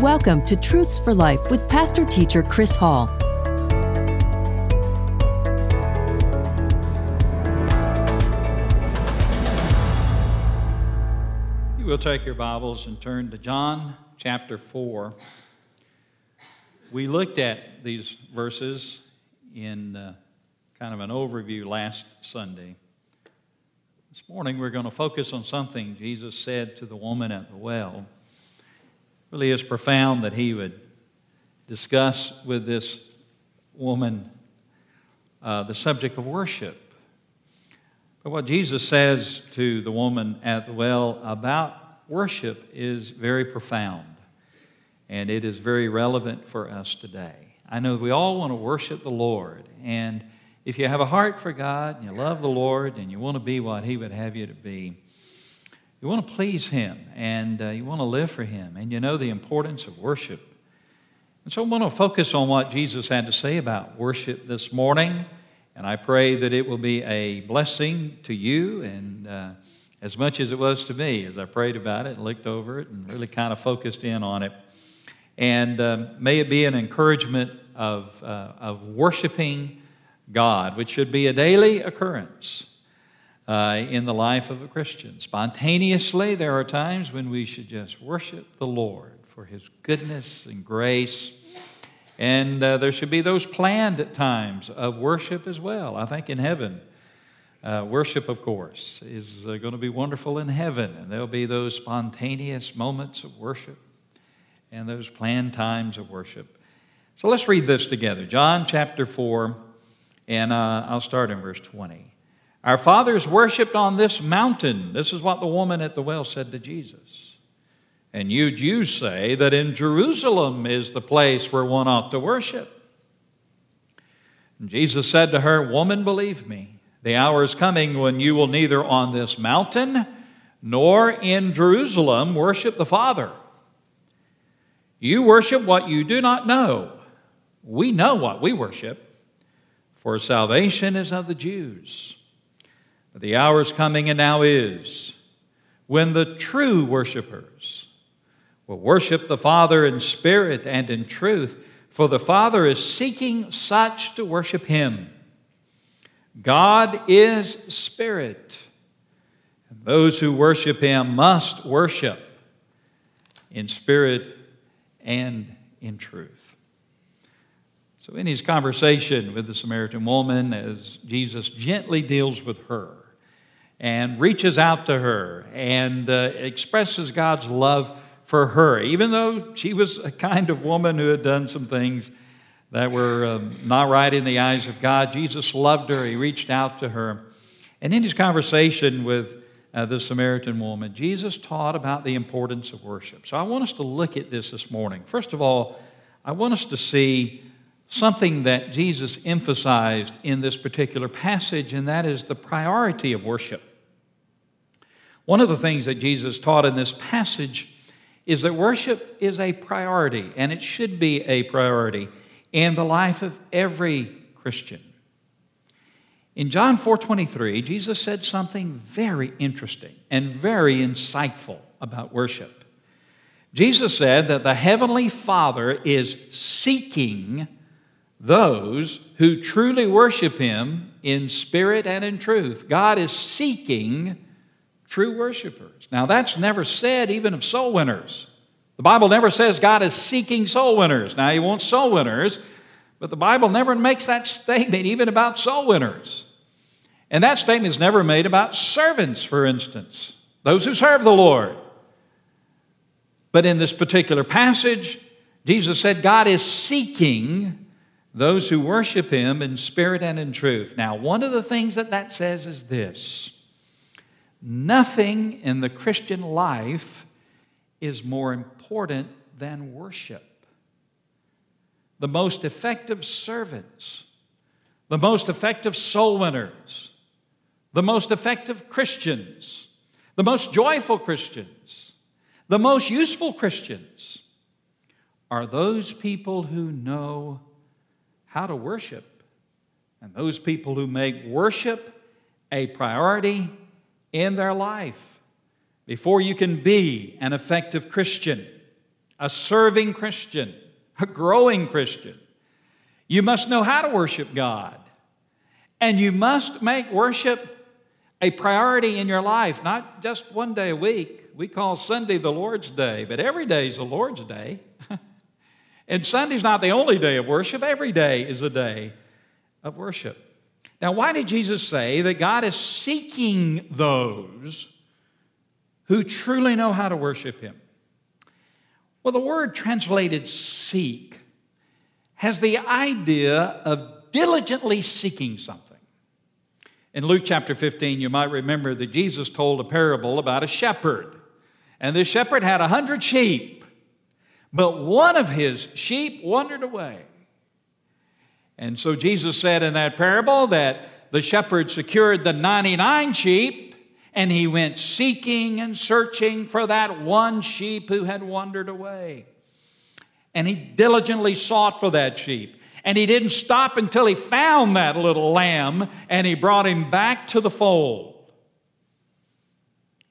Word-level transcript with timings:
Welcome 0.00 0.44
to 0.44 0.54
Truths 0.54 1.00
for 1.00 1.12
Life 1.12 1.50
with 1.50 1.68
pastor 1.68 2.04
teacher 2.04 2.44
Chris 2.44 2.76
Hall. 2.76 3.08
You 11.76 11.84
will 11.84 11.98
take 11.98 12.24
your 12.24 12.36
Bibles 12.36 12.86
and 12.86 13.00
turn 13.00 13.32
to 13.32 13.38
John 13.38 13.96
chapter 14.16 14.56
4. 14.56 15.14
We 16.92 17.08
looked 17.08 17.40
at 17.40 17.82
these 17.82 18.12
verses 18.32 19.04
in 19.52 19.96
uh, 19.96 20.14
kind 20.78 20.94
of 20.94 21.00
an 21.00 21.10
overview 21.10 21.66
last 21.66 22.06
Sunday. 22.20 22.76
This 24.12 24.22
morning 24.28 24.60
we're 24.60 24.70
going 24.70 24.84
to 24.84 24.92
focus 24.92 25.32
on 25.32 25.42
something 25.42 25.96
Jesus 25.96 26.38
said 26.38 26.76
to 26.76 26.86
the 26.86 26.94
woman 26.94 27.32
at 27.32 27.50
the 27.50 27.56
well 27.56 28.06
really 29.30 29.50
is 29.50 29.62
profound 29.62 30.24
that 30.24 30.32
he 30.32 30.54
would 30.54 30.80
discuss 31.66 32.44
with 32.44 32.64
this 32.64 33.10
woman 33.74 34.30
uh, 35.42 35.62
the 35.64 35.74
subject 35.74 36.16
of 36.18 36.26
worship. 36.26 36.94
But 38.22 38.30
what 38.30 38.46
Jesus 38.46 38.86
says 38.86 39.48
to 39.52 39.80
the 39.82 39.90
woman 39.90 40.40
at 40.42 40.66
the 40.66 40.72
well 40.72 41.20
about 41.22 41.74
worship 42.08 42.70
is 42.72 43.10
very 43.10 43.44
profound, 43.44 44.16
and 45.08 45.30
it 45.30 45.44
is 45.44 45.58
very 45.58 45.88
relevant 45.88 46.48
for 46.48 46.70
us 46.70 46.94
today. 46.94 47.34
I 47.68 47.80
know 47.80 47.96
we 47.96 48.10
all 48.10 48.38
want 48.38 48.50
to 48.50 48.56
worship 48.56 49.02
the 49.02 49.10
Lord, 49.10 49.68
and 49.84 50.24
if 50.64 50.78
you 50.78 50.88
have 50.88 51.00
a 51.00 51.06
heart 51.06 51.38
for 51.38 51.52
God 51.52 51.96
and 51.96 52.04
you 52.04 52.12
love 52.12 52.42
the 52.42 52.48
Lord 52.48 52.96
and 52.96 53.10
you 53.10 53.18
want 53.18 53.36
to 53.36 53.40
be 53.40 53.60
what 53.60 53.84
He 53.84 53.96
would 53.96 54.12
have 54.12 54.36
you 54.36 54.46
to 54.46 54.54
be, 54.54 54.96
you 56.00 56.06
want 56.06 56.28
to 56.28 56.32
please 56.32 56.68
Him 56.68 56.96
and 57.16 57.60
uh, 57.60 57.70
you 57.70 57.84
want 57.84 58.00
to 58.00 58.04
live 58.04 58.30
for 58.30 58.44
Him, 58.44 58.76
and 58.76 58.92
you 58.92 59.00
know 59.00 59.16
the 59.16 59.30
importance 59.30 59.86
of 59.88 59.98
worship. 59.98 60.40
And 61.44 61.52
so 61.52 61.64
I 61.64 61.66
want 61.66 61.82
to 61.82 61.90
focus 61.90 62.34
on 62.34 62.46
what 62.46 62.70
Jesus 62.70 63.08
had 63.08 63.26
to 63.26 63.32
say 63.32 63.56
about 63.56 63.98
worship 63.98 64.46
this 64.46 64.72
morning, 64.72 65.24
and 65.74 65.86
I 65.86 65.96
pray 65.96 66.36
that 66.36 66.52
it 66.52 66.68
will 66.68 66.78
be 66.78 67.02
a 67.02 67.40
blessing 67.40 68.18
to 68.24 68.34
you 68.34 68.82
and 68.82 69.26
uh, 69.26 69.50
as 70.00 70.16
much 70.16 70.38
as 70.38 70.52
it 70.52 70.58
was 70.58 70.84
to 70.84 70.94
me 70.94 71.24
as 71.24 71.36
I 71.36 71.46
prayed 71.46 71.74
about 71.74 72.06
it 72.06 72.16
and 72.16 72.24
looked 72.24 72.46
over 72.46 72.78
it 72.78 72.88
and 72.88 73.12
really 73.12 73.26
kind 73.26 73.52
of 73.52 73.58
focused 73.58 74.04
in 74.04 74.22
on 74.22 74.44
it. 74.44 74.52
And 75.36 75.80
um, 75.80 76.10
may 76.20 76.38
it 76.38 76.48
be 76.48 76.64
an 76.64 76.74
encouragement 76.76 77.52
of, 77.74 78.22
uh, 78.22 78.52
of 78.60 78.82
worshiping 78.82 79.82
God, 80.30 80.76
which 80.76 80.90
should 80.90 81.10
be 81.10 81.26
a 81.26 81.32
daily 81.32 81.80
occurrence 81.80 82.77
uh, 83.48 83.86
in 83.88 84.04
the 84.04 84.12
life 84.12 84.50
of 84.50 84.60
a 84.62 84.68
Christian. 84.68 85.18
Spontaneously, 85.20 86.34
there 86.34 86.52
are 86.52 86.64
times 86.64 87.12
when 87.12 87.30
we 87.30 87.46
should 87.46 87.66
just 87.66 88.00
worship 88.00 88.46
the 88.58 88.66
Lord 88.66 89.18
for 89.24 89.46
His 89.46 89.70
goodness 89.82 90.44
and 90.44 90.62
grace. 90.62 91.42
And 92.18 92.62
uh, 92.62 92.76
there 92.76 92.92
should 92.92 93.10
be 93.10 93.22
those 93.22 93.46
planned 93.46 94.00
at 94.00 94.12
times 94.12 94.68
of 94.68 94.98
worship 94.98 95.46
as 95.46 95.58
well. 95.58 95.96
I 95.96 96.04
think 96.04 96.28
in 96.28 96.36
heaven, 96.36 96.82
uh, 97.64 97.86
worship, 97.88 98.28
of 98.28 98.42
course, 98.42 99.00
is 99.02 99.46
uh, 99.46 99.56
going 99.56 99.72
to 99.72 99.78
be 99.78 99.88
wonderful 99.88 100.38
in 100.38 100.48
heaven. 100.48 100.94
And 100.96 101.10
there'll 101.10 101.26
be 101.26 101.46
those 101.46 101.74
spontaneous 101.74 102.76
moments 102.76 103.24
of 103.24 103.38
worship 103.38 103.78
and 104.70 104.86
those 104.86 105.08
planned 105.08 105.54
times 105.54 105.96
of 105.96 106.10
worship. 106.10 106.58
So 107.16 107.28
let's 107.28 107.48
read 107.48 107.66
this 107.66 107.86
together. 107.86 108.26
John 108.26 108.66
chapter 108.66 109.06
4, 109.06 109.56
and 110.26 110.52
uh, 110.52 110.84
I'll 110.86 111.00
start 111.00 111.30
in 111.30 111.40
verse 111.40 111.60
20. 111.60 112.12
Our 112.68 112.76
fathers 112.76 113.26
worshiped 113.26 113.74
on 113.74 113.96
this 113.96 114.22
mountain. 114.22 114.92
This 114.92 115.14
is 115.14 115.22
what 115.22 115.40
the 115.40 115.46
woman 115.46 115.80
at 115.80 115.94
the 115.94 116.02
well 116.02 116.22
said 116.22 116.52
to 116.52 116.58
Jesus. 116.58 117.38
And 118.12 118.30
you 118.30 118.50
Jews 118.50 118.94
say 118.94 119.34
that 119.36 119.54
in 119.54 119.72
Jerusalem 119.72 120.66
is 120.66 120.92
the 120.92 121.00
place 121.00 121.50
where 121.50 121.64
one 121.64 121.88
ought 121.88 122.10
to 122.10 122.20
worship. 122.20 122.70
And 124.58 124.68
Jesus 124.68 125.10
said 125.10 125.30
to 125.30 125.40
her, 125.40 125.66
Woman, 125.66 126.04
believe 126.04 126.46
me, 126.46 126.78
the 127.02 127.14
hour 127.14 127.42
is 127.42 127.54
coming 127.54 127.98
when 127.98 128.20
you 128.20 128.34
will 128.34 128.48
neither 128.48 128.84
on 128.84 129.14
this 129.14 129.38
mountain 129.38 130.06
nor 130.60 131.10
in 131.10 131.54
Jerusalem 131.54 132.34
worship 132.34 132.76
the 132.76 132.84
Father. 132.84 133.30
You 134.98 135.22
worship 135.22 135.62
what 135.62 135.88
you 135.88 136.04
do 136.04 136.20
not 136.20 136.46
know. 136.46 136.92
We 137.64 137.92
know 137.92 138.16
what 138.16 138.42
we 138.42 138.52
worship, 138.52 139.18
for 139.96 140.18
salvation 140.18 140.96
is 140.96 141.12
of 141.12 141.28
the 141.28 141.34
Jews. 141.34 142.17
The 143.14 143.36
hour 143.36 143.60
is 143.60 143.72
coming 143.72 144.08
and 144.08 144.16
now 144.16 144.42
is 144.42 145.20
when 145.86 146.12
the 146.12 146.36
true 146.36 146.84
worshipers 146.84 147.92
will 148.66 148.78
worship 148.78 149.26
the 149.26 149.38
Father 149.38 149.84
in 149.84 149.98
spirit 149.98 150.66
and 150.66 150.88
in 150.90 151.06
truth, 151.06 151.56
for 151.88 152.08
the 152.08 152.18
Father 152.18 152.66
is 152.66 152.84
seeking 152.84 153.50
such 153.50 154.14
to 154.14 154.24
worship 154.24 154.66
Him. 154.66 155.10
God 156.40 157.00
is 157.08 157.50
spirit, 157.74 158.62
and 159.70 159.80
those 159.82 160.20
who 160.20 160.32
worship 160.32 160.78
Him 160.78 161.16
must 161.16 161.64
worship 161.64 162.20
in 163.50 163.66
spirit 163.66 164.36
and 165.00 165.56
in 165.80 165.96
truth. 165.96 166.47
So, 168.08 168.16
in 168.16 168.26
his 168.26 168.40
conversation 168.40 169.34
with 169.34 169.46
the 169.46 169.52
Samaritan 169.52 170.04
woman, 170.04 170.54
as 170.54 170.96
Jesus 170.96 171.50
gently 171.50 172.00
deals 172.00 172.42
with 172.42 172.66
her, 172.68 172.88
and 173.78 174.18
reaches 174.18 174.58
out 174.58 174.86
to 174.86 174.98
her 174.98 175.44
and 175.52 176.08
uh, 176.08 176.30
expresses 176.34 177.10
God's 177.10 177.46
love 177.46 177.94
for 178.24 178.46
her, 178.46 178.80
even 178.80 179.10
though 179.10 179.54
she 179.54 179.74
was 179.74 179.98
a 179.98 180.10
kind 180.10 180.48
of 180.48 180.64
woman 180.64 180.96
who 180.96 181.08
had 181.08 181.22
done 181.22 181.48
some 181.48 181.66
things 181.66 182.10
that 182.70 182.90
were 182.92 183.26
um, 183.26 183.54
not 183.64 183.90
right 183.90 184.12
in 184.12 184.24
the 184.24 184.38
eyes 184.38 184.66
of 184.66 184.80
God. 184.80 185.12
Jesus 185.12 185.54
loved 185.54 185.90
her, 185.90 186.06
he 186.06 186.16
reached 186.16 186.48
out 186.48 186.78
to 186.78 186.88
her. 186.88 187.20
And 187.82 187.92
in 187.92 188.02
his 188.02 188.14
conversation 188.14 189.04
with 189.04 189.36
uh, 189.74 189.84
the 189.84 190.00
Samaritan 190.00 190.58
woman, 190.58 190.94
Jesus 190.94 191.36
taught 191.36 191.76
about 191.76 192.04
the 192.04 192.14
importance 192.14 192.72
of 192.72 192.82
worship. 192.82 193.26
So 193.26 193.36
I 193.36 193.42
want 193.42 193.64
us 193.64 193.72
to 193.74 193.82
look 193.82 194.16
at 194.16 194.30
this 194.30 194.50
this 194.52 194.70
morning. 194.70 195.02
First 195.04 195.34
of 195.34 195.42
all, 195.42 195.78
I 196.24 196.32
want 196.32 196.54
us 196.54 196.64
to 196.66 196.76
see 196.78 197.44
something 197.88 198.42
that 198.44 198.70
Jesus 198.72 199.26
emphasized 199.26 200.14
in 200.22 200.42
this 200.42 200.56
particular 200.56 201.08
passage, 201.08 201.72
and 201.72 201.88
that 201.88 202.06
is 202.06 202.24
the 202.24 202.34
priority 202.34 203.12
of 203.12 203.24
worship. 203.24 203.62
One 205.24 205.40
of 205.40 205.48
the 205.48 205.56
things 205.56 205.86
that 205.86 205.96
Jesus 205.96 206.38
taught 206.38 206.64
in 206.64 206.76
this 206.76 206.92
passage 206.92 207.74
is 208.26 208.42
that 208.42 208.54
worship 208.54 209.16
is 209.20 209.40
a 209.40 209.54
priority, 209.54 210.30
and 210.36 210.52
it 210.52 210.62
should 210.62 210.98
be 210.98 211.22
a 211.22 211.44
priority 211.44 212.08
in 212.52 212.74
the 212.74 212.84
life 212.84 213.22
of 213.22 213.38
every 213.52 214.12
Christian. 214.34 214.80
In 216.36 216.50
John 216.50 216.76
4:23, 216.76 217.62
Jesus 217.62 218.00
said 218.00 218.24
something 218.24 218.74
very 218.74 219.32
interesting 219.38 219.94
and 220.10 220.30
very 220.30 220.76
insightful 220.76 221.58
about 221.80 222.12
worship. 222.12 222.64
Jesus 223.54 223.96
said 223.96 224.28
that 224.28 224.44
the 224.44 224.54
heavenly 224.54 225.08
Father 225.08 225.72
is 225.84 226.28
seeking 226.32 227.48
those 228.20 229.10
who 229.18 229.40
truly 229.40 229.86
worship 229.86 230.34
him 230.34 230.92
in 231.02 231.28
spirit 231.28 231.86
and 231.86 232.04
in 232.04 232.18
truth. 232.18 232.68
God 232.68 232.98
is 232.98 233.12
seeking 233.12 234.24
true 234.88 235.16
worshipers. 235.16 235.88
Now, 235.92 236.06
that's 236.06 236.36
never 236.36 236.64
said 236.64 237.10
even 237.10 237.34
of 237.34 237.44
soul 237.44 237.72
winners. 237.72 238.30
The 238.76 238.82
Bible 238.82 239.08
never 239.08 239.30
says 239.30 239.58
God 239.58 239.82
is 239.82 239.94
seeking 239.94 240.46
soul 240.46 240.76
winners. 240.76 241.16
Now, 241.16 241.30
He 241.30 241.38
wants 241.38 241.64
soul 241.64 241.92
winners, 241.92 242.44
but 242.98 243.10
the 243.10 243.16
Bible 243.16 243.48
never 243.48 243.74
makes 243.74 244.06
that 244.06 244.26
statement 244.26 244.86
even 244.86 245.08
about 245.08 245.38
soul 245.38 245.66
winners. 245.66 246.24
And 247.10 247.24
that 247.24 247.38
statement 247.38 247.70
is 247.70 247.78
never 247.78 248.04
made 248.04 248.26
about 248.26 248.54
servants, 248.54 249.24
for 249.24 249.46
instance, 249.46 250.16
those 250.42 250.64
who 250.64 250.74
serve 250.74 251.04
the 251.04 251.12
Lord. 251.12 251.56
But 253.32 253.46
in 253.46 253.58
this 253.58 253.72
particular 253.72 254.24
passage, 254.24 254.98
Jesus 255.44 255.80
said 255.80 256.02
God 256.02 256.26
is 256.26 256.44
seeking 256.44 257.66
those 258.18 258.48
who 258.48 258.60
worship 258.60 259.10
Him 259.10 259.42
in 259.42 259.56
spirit 259.56 260.02
and 260.02 260.18
in 260.18 260.32
truth. 260.32 260.74
Now, 260.76 260.96
one 260.96 261.22
of 261.22 261.32
the 261.32 261.42
things 261.42 261.74
that 261.76 261.90
that 261.90 262.12
says 262.12 262.46
is 262.46 262.64
this 262.64 263.38
Nothing 264.40 265.40
in 265.42 265.60
the 265.60 265.68
Christian 265.68 266.22
life 266.22 267.06
is 267.80 268.04
more 268.04 268.32
important 268.32 269.08
than 269.36 269.72
worship. 269.72 270.22
The 271.98 272.08
most 272.08 272.44
effective 272.44 273.04
servants, 273.04 274.06
the 274.88 274.98
most 274.98 275.28
effective 275.28 275.76
soul 275.76 276.18
winners, 276.18 276.94
the 277.72 277.82
most 277.82 278.10
effective 278.10 278.68
Christians, 278.68 279.74
the 280.14 280.24
most 280.24 280.52
joyful 280.52 280.98
Christians, 280.98 281.92
the 282.48 282.58
most 282.58 282.90
useful 282.90 283.32
Christians 283.32 284.22
are 285.30 285.46
those 285.46 285.92
people 285.92 286.44
who 286.44 286.72
know 286.72 287.40
how 288.28 288.46
to 288.46 288.54
worship 288.54 289.22
and 290.00 290.14
those 290.14 290.38
people 290.38 290.74
who 290.74 290.86
make 290.86 291.24
worship 291.24 291.94
a 292.52 292.66
priority 292.68 293.50
in 294.12 294.36
their 294.36 294.54
life 294.54 295.20
before 295.86 296.20
you 296.20 296.34
can 296.34 296.62
be 296.62 297.16
an 297.20 297.32
effective 297.32 297.88
Christian. 297.88 298.46
a 299.20 299.28
serving 299.28 299.92
Christian, 299.94 300.54
a 301.00 301.06
growing 301.06 301.66
Christian. 301.66 302.16
You 303.08 303.22
must 303.22 303.50
know 303.50 303.64
how 303.64 303.82
to 303.82 303.88
worship 303.88 304.32
God. 304.32 304.78
And 305.80 305.98
you 305.98 306.12
must 306.12 306.62
make 306.62 306.92
worship 306.92 307.66
a 308.20 308.30
priority 308.30 308.98
in 308.98 309.08
your 309.08 309.22
life, 309.22 309.64
not 309.64 310.02
just 310.02 310.32
one 310.32 310.54
day 310.54 310.70
a 310.70 310.76
week. 310.76 311.30
We 311.34 311.48
call 311.48 311.74
Sunday 311.74 312.18
the 312.18 312.30
Lord's 312.30 312.70
Day, 312.70 313.04
but 313.04 313.18
every 313.18 313.46
day 313.46 313.66
is 313.66 313.76
the 313.76 313.84
Lord's 313.84 314.22
Day. 314.22 314.60
and 315.88 316.04
Sunday's 316.04 316.42
not 316.42 316.60
the 316.60 316.70
only 316.70 316.98
day 316.98 317.16
of 317.16 317.26
worship, 317.26 317.62
every 317.62 317.92
day 317.92 318.22
is 318.22 318.42
a 318.42 318.50
day 318.50 318.92
of 319.64 319.76
worship. 319.76 320.16
Now, 320.80 320.92
why 320.92 321.12
did 321.12 321.26
Jesus 321.26 321.66
say 321.66 322.02
that 322.02 322.14
God 322.14 322.44
is 322.44 322.54
seeking 322.54 323.66
those 323.70 324.80
who 325.84 326.04
truly 326.04 326.54
know 326.54 326.72
how 326.72 326.88
to 326.88 326.96
worship 326.96 327.40
Him? 327.40 327.60
Well, 329.02 329.12
the 329.12 329.18
word 329.18 329.54
translated 329.54 330.28
seek 330.28 331.18
has 332.16 332.40
the 332.40 332.58
idea 332.58 333.40
of 333.64 334.12
diligently 334.12 334.82
seeking 334.82 335.38
something. 335.38 335.76
In 336.92 337.06
Luke 337.06 337.22
chapter 337.24 337.54
15, 337.54 338.00
you 338.00 338.10
might 338.10 338.30
remember 338.30 338.74
that 338.74 338.88
Jesus 338.88 339.28
told 339.28 339.60
a 339.60 339.64
parable 339.64 340.18
about 340.18 340.42
a 340.42 340.46
shepherd. 340.46 341.14
And 341.80 341.94
this 341.94 342.08
shepherd 342.08 342.42
had 342.42 342.60
a 342.60 342.68
hundred 342.68 343.02
sheep, 343.02 343.57
but 344.52 344.82
one 344.82 345.16
of 345.16 345.28
his 345.28 345.72
sheep 345.74 346.24
wandered 346.24 346.62
away. 346.62 347.02
And 348.58 348.78
so 348.78 348.96
Jesus 348.96 349.40
said 349.40 349.62
in 349.62 349.74
that 349.74 349.96
parable 349.96 350.48
that 350.48 350.80
the 351.10 351.22
shepherd 351.22 351.70
secured 351.70 352.24
the 352.24 352.32
99 352.32 353.12
sheep 353.12 353.74
and 354.14 354.32
he 354.32 354.46
went 354.46 354.78
seeking 354.78 355.60
and 355.60 355.76
searching 355.76 356.46
for 356.48 356.66
that 356.66 357.00
one 357.00 357.40
sheep 357.40 357.88
who 357.88 358.04
had 358.04 358.22
wandered 358.22 358.68
away. 358.68 359.26
And 360.34 360.46
he 360.46 360.54
diligently 360.54 361.34
sought 361.34 361.78
for 361.78 361.90
that 361.92 362.18
sheep. 362.18 362.60
And 362.84 362.98
he 362.98 363.06
didn't 363.06 363.30
stop 363.30 363.76
until 363.76 364.06
he 364.06 364.14
found 364.14 364.76
that 364.76 364.96
little 364.96 365.32
lamb 365.32 365.88
and 366.08 366.26
he 366.26 366.34
brought 366.34 366.66
him 366.66 366.90
back 366.90 367.28
to 367.28 367.40
the 367.40 367.50
fold. 367.50 368.17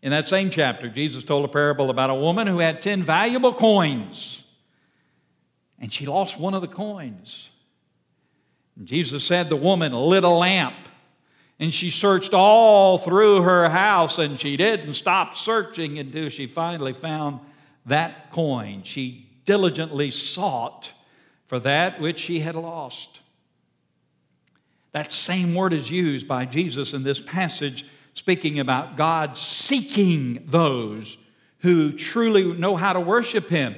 In 0.08 0.12
that 0.12 0.26
same 0.26 0.50
chapter, 0.50 0.88
Jesus 0.88 1.26
told 1.26 1.44
a 1.44 1.50
parable 1.50 1.90
about 1.90 2.10
a 2.10 2.16
woman 2.16 2.48
who 2.48 2.60
had 2.60 2.82
10 2.82 3.04
valuable 3.04 3.52
coins 3.52 4.50
and 5.80 5.94
she 5.94 6.06
lost 6.06 6.40
one 6.40 6.54
of 6.54 6.62
the 6.62 6.68
coins. 6.70 7.50
And 8.78 8.88
Jesus 8.88 9.26
said 9.26 9.50
the 9.50 9.58
woman 9.58 9.92
lit 9.92 10.24
a 10.24 10.30
lamp 10.30 10.78
and 11.60 11.74
she 11.74 11.90
searched 11.90 12.34
all 12.34 12.98
through 12.98 13.42
her 13.42 13.68
house 13.68 14.18
and 14.18 14.40
she 14.40 14.56
didn't 14.56 14.94
stop 14.94 15.34
searching 15.34 16.00
until 16.00 16.30
she 16.30 16.48
finally 16.48 16.94
found 16.94 17.42
that 17.86 18.32
coin. 18.32 18.84
She 18.84 19.28
diligently 19.44 20.10
sought 20.12 20.94
for 21.48 21.60
that 21.60 22.00
which 22.00 22.20
she 22.20 22.40
had 22.40 22.56
lost. 22.56 23.20
That 24.94 25.12
same 25.12 25.54
word 25.54 25.74
is 25.74 25.92
used 25.92 26.30
by 26.30 26.46
Jesus 26.46 26.94
in 26.94 27.04
this 27.04 27.20
passage, 27.20 27.84
speaking 28.18 28.60
about 28.60 28.98
God 28.98 29.38
seeking 29.38 30.44
those 30.48 31.24
who 31.60 31.92
truly 31.92 32.52
know 32.54 32.76
how 32.76 32.94
to 32.94 33.00
worship 33.00 33.48
Him. 33.48 33.76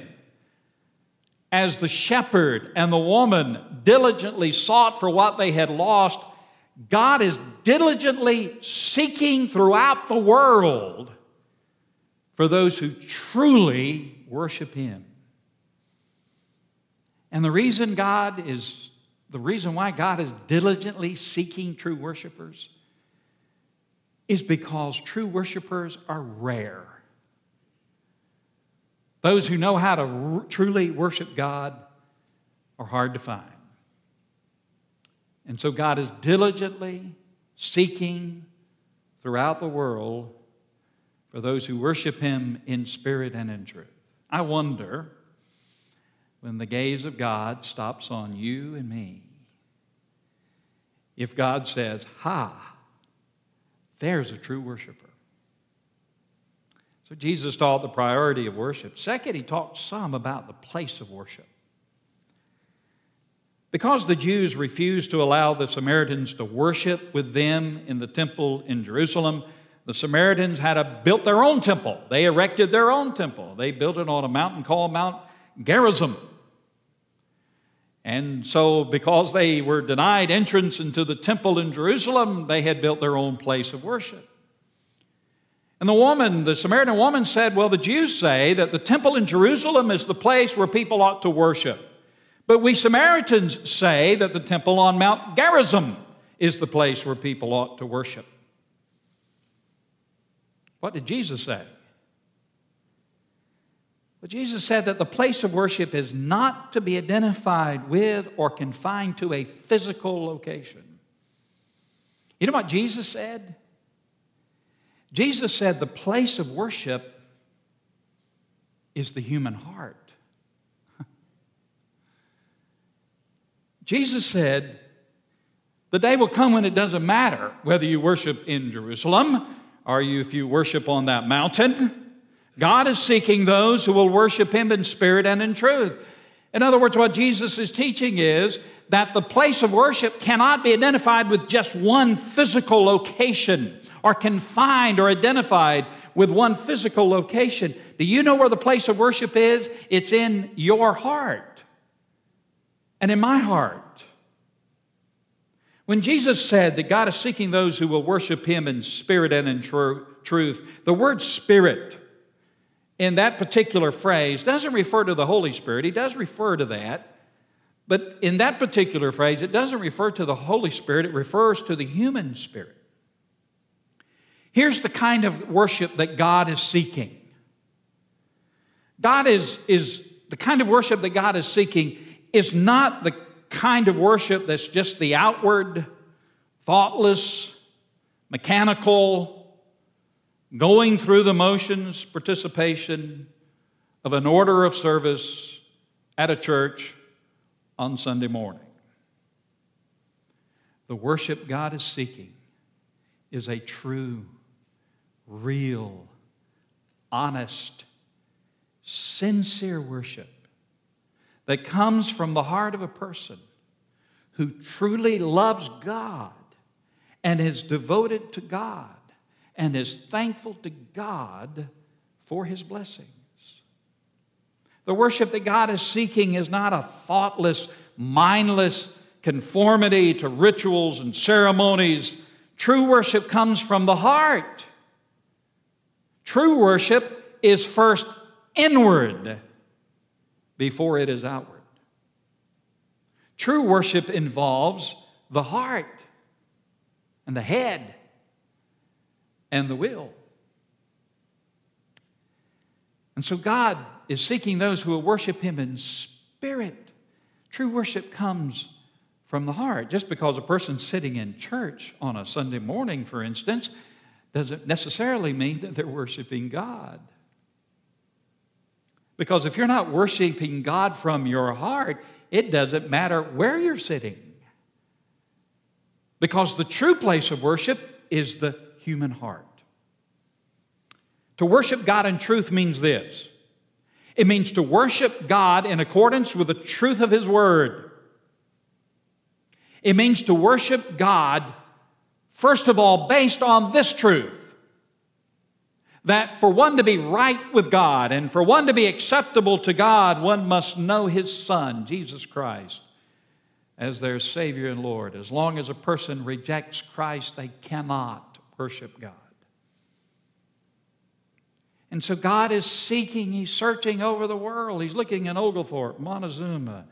As 1.52 1.76
the 1.76 1.88
shepherd 1.88 2.72
and 2.74 2.90
the 2.90 2.98
woman 2.98 3.82
diligently 3.84 4.52
sought 4.52 4.98
for 4.98 5.10
what 5.10 5.36
they 5.36 5.52
had 5.52 5.68
lost, 5.68 6.24
God 6.88 7.20
is 7.20 7.36
diligently 7.64 8.56
seeking 8.62 9.48
throughout 9.48 10.08
the 10.08 10.18
world 10.18 11.12
for 12.32 12.48
those 12.48 12.78
who 12.78 12.90
truly 12.92 14.24
worship 14.26 14.72
Him. 14.72 15.04
And 17.30 17.44
the 17.44 17.50
reason 17.50 17.94
God 17.94 18.48
is, 18.48 18.88
the 19.28 19.38
reason 19.38 19.74
why 19.74 19.90
God 19.90 20.18
is 20.18 20.32
diligently 20.46 21.14
seeking 21.14 21.76
true 21.76 21.94
worshipers 21.94 22.70
is 24.30 24.42
because 24.44 25.00
true 25.00 25.26
worshipers 25.26 25.98
are 26.08 26.20
rare. 26.20 26.86
Those 29.22 29.48
who 29.48 29.58
know 29.58 29.76
how 29.76 29.96
to 29.96 30.02
r- 30.02 30.46
truly 30.48 30.92
worship 30.92 31.34
God 31.34 31.76
are 32.78 32.86
hard 32.86 33.14
to 33.14 33.18
find. 33.18 33.42
And 35.48 35.60
so 35.60 35.72
God 35.72 35.98
is 35.98 36.12
diligently 36.20 37.12
seeking 37.56 38.46
throughout 39.20 39.58
the 39.58 39.66
world 39.66 40.32
for 41.32 41.40
those 41.40 41.66
who 41.66 41.80
worship 41.80 42.20
Him 42.20 42.62
in 42.66 42.86
spirit 42.86 43.34
and 43.34 43.50
in 43.50 43.64
truth. 43.64 43.90
I 44.30 44.42
wonder 44.42 45.10
when 46.40 46.58
the 46.58 46.66
gaze 46.66 47.04
of 47.04 47.18
God 47.18 47.64
stops 47.64 48.12
on 48.12 48.36
you 48.36 48.76
and 48.76 48.88
me, 48.88 49.22
if 51.16 51.34
God 51.34 51.66
says, 51.66 52.06
Ha, 52.20 52.69
there's 54.00 54.32
a 54.32 54.36
true 54.36 54.60
worshiper. 54.60 55.10
So 57.08 57.14
Jesus 57.14 57.56
taught 57.56 57.82
the 57.82 57.88
priority 57.88 58.46
of 58.46 58.56
worship. 58.56 58.98
Second, 58.98 59.34
he 59.34 59.42
talked 59.42 59.78
some 59.78 60.14
about 60.14 60.46
the 60.46 60.52
place 60.52 61.00
of 61.00 61.10
worship. 61.10 61.46
Because 63.70 64.06
the 64.06 64.16
Jews 64.16 64.56
refused 64.56 65.12
to 65.12 65.22
allow 65.22 65.54
the 65.54 65.66
Samaritans 65.66 66.34
to 66.34 66.44
worship 66.44 67.14
with 67.14 67.32
them 67.32 67.82
in 67.86 67.98
the 67.98 68.06
temple 68.06 68.64
in 68.66 68.82
Jerusalem, 68.82 69.44
the 69.86 69.94
Samaritans 69.94 70.58
had 70.58 70.76
a, 70.76 71.00
built 71.04 71.24
their 71.24 71.42
own 71.42 71.60
temple. 71.60 72.00
They 72.10 72.24
erected 72.24 72.70
their 72.70 72.90
own 72.90 73.14
temple. 73.14 73.54
They 73.54 73.70
built 73.70 73.96
it 73.96 74.08
on 74.08 74.24
a 74.24 74.28
mountain 74.28 74.64
called 74.64 74.92
Mount 74.92 75.20
Gerizim. 75.62 76.16
And 78.04 78.46
so, 78.46 78.84
because 78.84 79.32
they 79.32 79.60
were 79.60 79.82
denied 79.82 80.30
entrance 80.30 80.80
into 80.80 81.04
the 81.04 81.14
temple 81.14 81.58
in 81.58 81.72
Jerusalem, 81.72 82.46
they 82.46 82.62
had 82.62 82.80
built 82.80 83.00
their 83.00 83.16
own 83.16 83.36
place 83.36 83.72
of 83.74 83.84
worship. 83.84 84.26
And 85.80 85.88
the 85.88 85.94
woman, 85.94 86.44
the 86.44 86.56
Samaritan 86.56 86.96
woman 86.96 87.24
said, 87.24 87.56
Well, 87.56 87.68
the 87.68 87.78
Jews 87.78 88.18
say 88.18 88.54
that 88.54 88.72
the 88.72 88.78
temple 88.78 89.16
in 89.16 89.26
Jerusalem 89.26 89.90
is 89.90 90.06
the 90.06 90.14
place 90.14 90.56
where 90.56 90.66
people 90.66 91.02
ought 91.02 91.22
to 91.22 91.30
worship. 91.30 91.78
But 92.46 92.60
we 92.60 92.74
Samaritans 92.74 93.70
say 93.70 94.14
that 94.16 94.32
the 94.32 94.40
temple 94.40 94.78
on 94.78 94.98
Mount 94.98 95.36
Gerizim 95.36 95.96
is 96.38 96.58
the 96.58 96.66
place 96.66 97.04
where 97.06 97.14
people 97.14 97.52
ought 97.54 97.78
to 97.78 97.86
worship. 97.86 98.26
What 100.80 100.94
did 100.94 101.06
Jesus 101.06 101.42
say? 101.42 101.62
But 104.20 104.28
Jesus 104.28 104.64
said 104.64 104.84
that 104.84 104.98
the 104.98 105.06
place 105.06 105.44
of 105.44 105.54
worship 105.54 105.94
is 105.94 106.12
not 106.12 106.74
to 106.74 106.80
be 106.80 106.98
identified 106.98 107.88
with 107.88 108.28
or 108.36 108.50
confined 108.50 109.16
to 109.18 109.32
a 109.32 109.44
physical 109.44 110.26
location. 110.26 110.98
You 112.38 112.46
know 112.46 112.52
what 112.52 112.68
Jesus 112.68 113.08
said? 113.08 113.54
Jesus 115.12 115.54
said 115.54 115.80
the 115.80 115.86
place 115.86 116.38
of 116.38 116.52
worship 116.52 117.20
is 118.94 119.12
the 119.12 119.20
human 119.20 119.54
heart. 119.54 120.12
Jesus 123.84 124.26
said, 124.26 124.78
the 125.90 125.98
day 125.98 126.16
will 126.16 126.28
come 126.28 126.52
when 126.52 126.64
it 126.64 126.74
doesn't 126.74 127.04
matter 127.04 127.52
whether 127.62 127.84
you 127.84 128.00
worship 128.00 128.46
in 128.46 128.70
Jerusalem 128.70 129.46
or 129.84 130.00
you, 130.00 130.20
if 130.20 130.32
you 130.32 130.46
worship 130.46 130.88
on 130.88 131.06
that 131.06 131.26
mountain 131.26 131.99
God 132.60 132.86
is 132.86 132.98
seeking 132.98 133.46
those 133.46 133.84
who 133.84 133.94
will 133.94 134.10
worship 134.10 134.52
Him 134.52 134.70
in 134.70 134.84
spirit 134.84 135.26
and 135.26 135.42
in 135.42 135.54
truth. 135.54 136.06
In 136.52 136.62
other 136.62 136.78
words, 136.78 136.96
what 136.96 137.14
Jesus 137.14 137.58
is 137.58 137.72
teaching 137.72 138.18
is 138.18 138.64
that 138.90 139.14
the 139.14 139.22
place 139.22 139.62
of 139.62 139.72
worship 139.72 140.20
cannot 140.20 140.62
be 140.62 140.72
identified 140.72 141.30
with 141.30 141.48
just 141.48 141.74
one 141.74 142.16
physical 142.16 142.84
location 142.84 143.78
or 144.02 144.14
confined 144.14 145.00
or 145.00 145.08
identified 145.08 145.86
with 146.14 146.30
one 146.30 146.54
physical 146.54 147.08
location. 147.08 147.72
Do 147.98 148.04
you 148.04 148.22
know 148.22 148.34
where 148.34 148.48
the 148.48 148.56
place 148.56 148.88
of 148.88 148.98
worship 148.98 149.36
is? 149.36 149.70
It's 149.88 150.12
in 150.12 150.50
your 150.54 150.92
heart 150.92 151.64
and 153.00 153.10
in 153.10 153.20
my 153.20 153.38
heart. 153.38 154.04
When 155.86 156.02
Jesus 156.02 156.46
said 156.46 156.76
that 156.76 156.88
God 156.88 157.08
is 157.08 157.16
seeking 157.16 157.52
those 157.52 157.78
who 157.78 157.88
will 157.88 158.02
worship 158.02 158.44
Him 158.44 158.68
in 158.68 158.82
spirit 158.82 159.32
and 159.32 159.48
in 159.48 159.62
tr- 159.62 160.00
truth, 160.24 160.82
the 160.84 160.94
word 160.94 161.22
spirit 161.22 161.96
in 163.00 163.14
that 163.14 163.38
particular 163.38 163.92
phrase 163.92 164.42
doesn't 164.42 164.74
refer 164.74 165.04
to 165.04 165.14
the 165.14 165.24
Holy 165.24 165.52
Spirit. 165.52 165.86
He 165.86 165.90
does 165.90 166.16
refer 166.16 166.58
to 166.58 166.66
that. 166.66 167.16
But 167.88 168.18
in 168.20 168.36
that 168.36 168.58
particular 168.58 169.10
phrase, 169.10 169.40
it 169.40 169.50
doesn't 169.50 169.80
refer 169.80 170.10
to 170.10 170.26
the 170.26 170.34
Holy 170.34 170.70
Spirit, 170.70 171.06
it 171.06 171.14
refers 171.14 171.62
to 171.62 171.74
the 171.74 171.86
human 171.86 172.34
spirit. 172.34 172.76
Here's 174.52 174.82
the 174.82 174.90
kind 174.90 175.24
of 175.24 175.50
worship 175.50 175.96
that 175.96 176.18
God 176.18 176.50
is 176.50 176.60
seeking 176.60 177.16
God 179.00 179.26
is, 179.26 179.64
is 179.66 180.12
the 180.28 180.36
kind 180.36 180.60
of 180.60 180.68
worship 180.68 181.00
that 181.00 181.10
God 181.10 181.36
is 181.36 181.46
seeking 181.46 181.96
is 182.34 182.54
not 182.54 183.02
the 183.02 183.12
kind 183.48 183.88
of 183.88 183.96
worship 183.96 184.44
that's 184.44 184.68
just 184.68 184.98
the 184.98 185.14
outward, 185.14 185.86
thoughtless, 186.64 187.66
mechanical, 188.28 189.39
going 190.56 190.98
through 190.98 191.22
the 191.22 191.34
motions 191.34 192.04
participation 192.04 193.26
of 194.04 194.12
an 194.12 194.26
order 194.26 194.64
of 194.64 194.74
service 194.74 195.60
at 196.18 196.30
a 196.30 196.36
church 196.36 196.94
on 197.78 197.96
Sunday 197.96 198.28
morning. 198.28 198.60
The 200.88 200.96
worship 200.96 201.46
God 201.46 201.72
is 201.72 201.84
seeking 201.84 202.34
is 203.30 203.48
a 203.48 203.58
true, 203.58 204.26
real, 205.26 206.08
honest, 207.12 207.84
sincere 208.82 209.80
worship 209.80 210.28
that 211.46 211.64
comes 211.64 212.10
from 212.10 212.32
the 212.32 212.42
heart 212.42 212.74
of 212.74 212.82
a 212.82 212.88
person 212.88 213.38
who 214.32 214.50
truly 214.50 215.18
loves 215.18 215.68
God 215.68 216.32
and 217.22 217.40
is 217.40 217.62
devoted 217.62 218.32
to 218.32 218.40
God 218.40 218.99
and 219.60 219.76
is 219.76 220.06
thankful 220.06 220.54
to 220.54 220.70
God 220.70 221.68
for 222.24 222.46
his 222.46 222.62
blessings. 222.62 223.60
The 224.86 224.94
worship 224.94 225.32
that 225.32 225.44
God 225.44 225.68
is 225.68 225.82
seeking 225.82 226.32
is 226.32 226.48
not 226.48 226.72
a 226.72 226.80
thoughtless, 226.80 227.72
mindless 227.94 228.98
conformity 229.20 230.14
to 230.14 230.30
rituals 230.30 231.00
and 231.00 231.14
ceremonies. 231.14 232.24
True 232.56 232.88
worship 232.88 233.28
comes 233.28 233.60
from 233.60 233.84
the 233.84 233.96
heart. 233.96 234.64
True 236.24 236.58
worship 236.58 237.38
is 237.42 237.66
first 237.66 238.06
inward 238.54 239.40
before 240.56 240.96
it 240.96 241.10
is 241.10 241.22
outward. 241.22 241.60
True 243.36 243.62
worship 243.62 244.08
involves 244.08 244.94
the 245.30 245.42
heart 245.42 246.02
and 247.26 247.36
the 247.36 247.42
head 247.42 247.94
and 249.50 249.68
the 249.68 249.76
will. 249.76 250.10
And 253.16 253.24
so 253.24 253.36
God 253.36 253.78
is 254.08 254.20
seeking 254.20 254.58
those 254.58 254.82
who 254.82 254.92
will 254.92 255.02
worship 255.02 255.40
Him 255.40 255.58
in 255.58 255.76
spirit. 255.76 256.88
True 257.50 257.68
worship 257.68 258.10
comes 258.10 258.72
from 259.26 259.46
the 259.46 259.52
heart. 259.52 259.90
Just 259.90 260.08
because 260.08 260.38
a 260.38 260.42
person's 260.42 260.84
sitting 260.84 261.16
in 261.16 261.36
church 261.36 261.94
on 262.00 262.16
a 262.16 262.24
Sunday 262.24 262.58
morning, 262.58 263.04
for 263.04 263.22
instance, 263.22 263.76
doesn't 264.32 264.66
necessarily 264.66 265.32
mean 265.32 265.60
that 265.60 265.74
they're 265.74 265.86
worshiping 265.86 266.48
God. 266.48 267.00
Because 269.16 269.44
if 269.44 269.56
you're 269.56 269.66
not 269.66 269.90
worshiping 269.90 270.62
God 270.62 270.96
from 270.96 271.26
your 271.26 271.52
heart, 271.52 272.02
it 272.30 272.50
doesn't 272.50 272.88
matter 272.88 273.20
where 273.20 273.58
you're 273.58 273.76
sitting. 273.76 274.16
Because 276.20 276.56
the 276.56 276.64
true 276.64 276.94
place 276.94 277.30
of 277.30 277.42
worship 277.42 277.78
is 278.10 278.38
the 278.38 278.58
human 278.80 279.10
heart. 279.10 279.46
To 281.38 281.46
worship 281.46 281.84
God 281.84 282.06
in 282.06 282.18
truth 282.18 282.52
means 282.52 282.80
this 282.80 283.28
it 284.16 284.26
means 284.26 284.52
to 284.52 284.62
worship 284.62 285.28
God 285.28 285.64
in 285.64 285.80
accordance 285.80 286.36
with 286.36 286.48
the 286.48 286.54
truth 286.54 287.00
of 287.00 287.10
His 287.10 287.26
Word. 287.26 287.90
It 289.82 289.96
means 289.96 290.24
to 290.24 290.34
worship 290.34 290.98
God, 290.98 291.42
first 292.28 292.68
of 292.68 292.78
all, 292.78 293.08
based 293.08 293.42
on 293.42 293.72
this 293.72 293.96
truth 293.96 294.54
that 296.04 296.38
for 296.38 296.50
one 296.50 296.76
to 296.76 296.84
be 296.84 296.98
right 296.98 297.52
with 297.52 297.70
God 297.70 298.12
and 298.12 298.30
for 298.30 298.42
one 298.42 298.66
to 298.66 298.74
be 298.74 298.86
acceptable 298.86 299.58
to 299.58 299.72
God, 299.72 300.20
one 300.20 300.46
must 300.46 300.78
know 300.78 301.06
His 301.06 301.32
Son, 301.32 301.86
Jesus 301.86 302.26
Christ, 302.26 302.82
as 303.78 304.00
their 304.00 304.18
Savior 304.18 304.68
and 304.68 304.82
Lord. 304.82 305.14
As 305.14 305.30
long 305.30 305.58
as 305.58 305.68
a 305.68 305.74
person 305.74 306.24
rejects 306.24 306.82
Christ, 306.82 307.36
they 307.36 307.48
cannot 307.62 308.29
worship 308.60 309.00
God. 309.00 309.12
And 311.90 312.04
so 312.04 312.14
God 312.14 312.52
is 312.52 312.66
seeking, 312.66 313.32
He's 313.32 313.50
searching 313.50 314.02
over 314.02 314.26
the 314.26 314.36
world. 314.36 314.82
He's 314.82 314.94
looking 314.94 315.26
in 315.26 315.38
Oglethorpe, 315.38 315.98
Montezuma. 315.98 316.84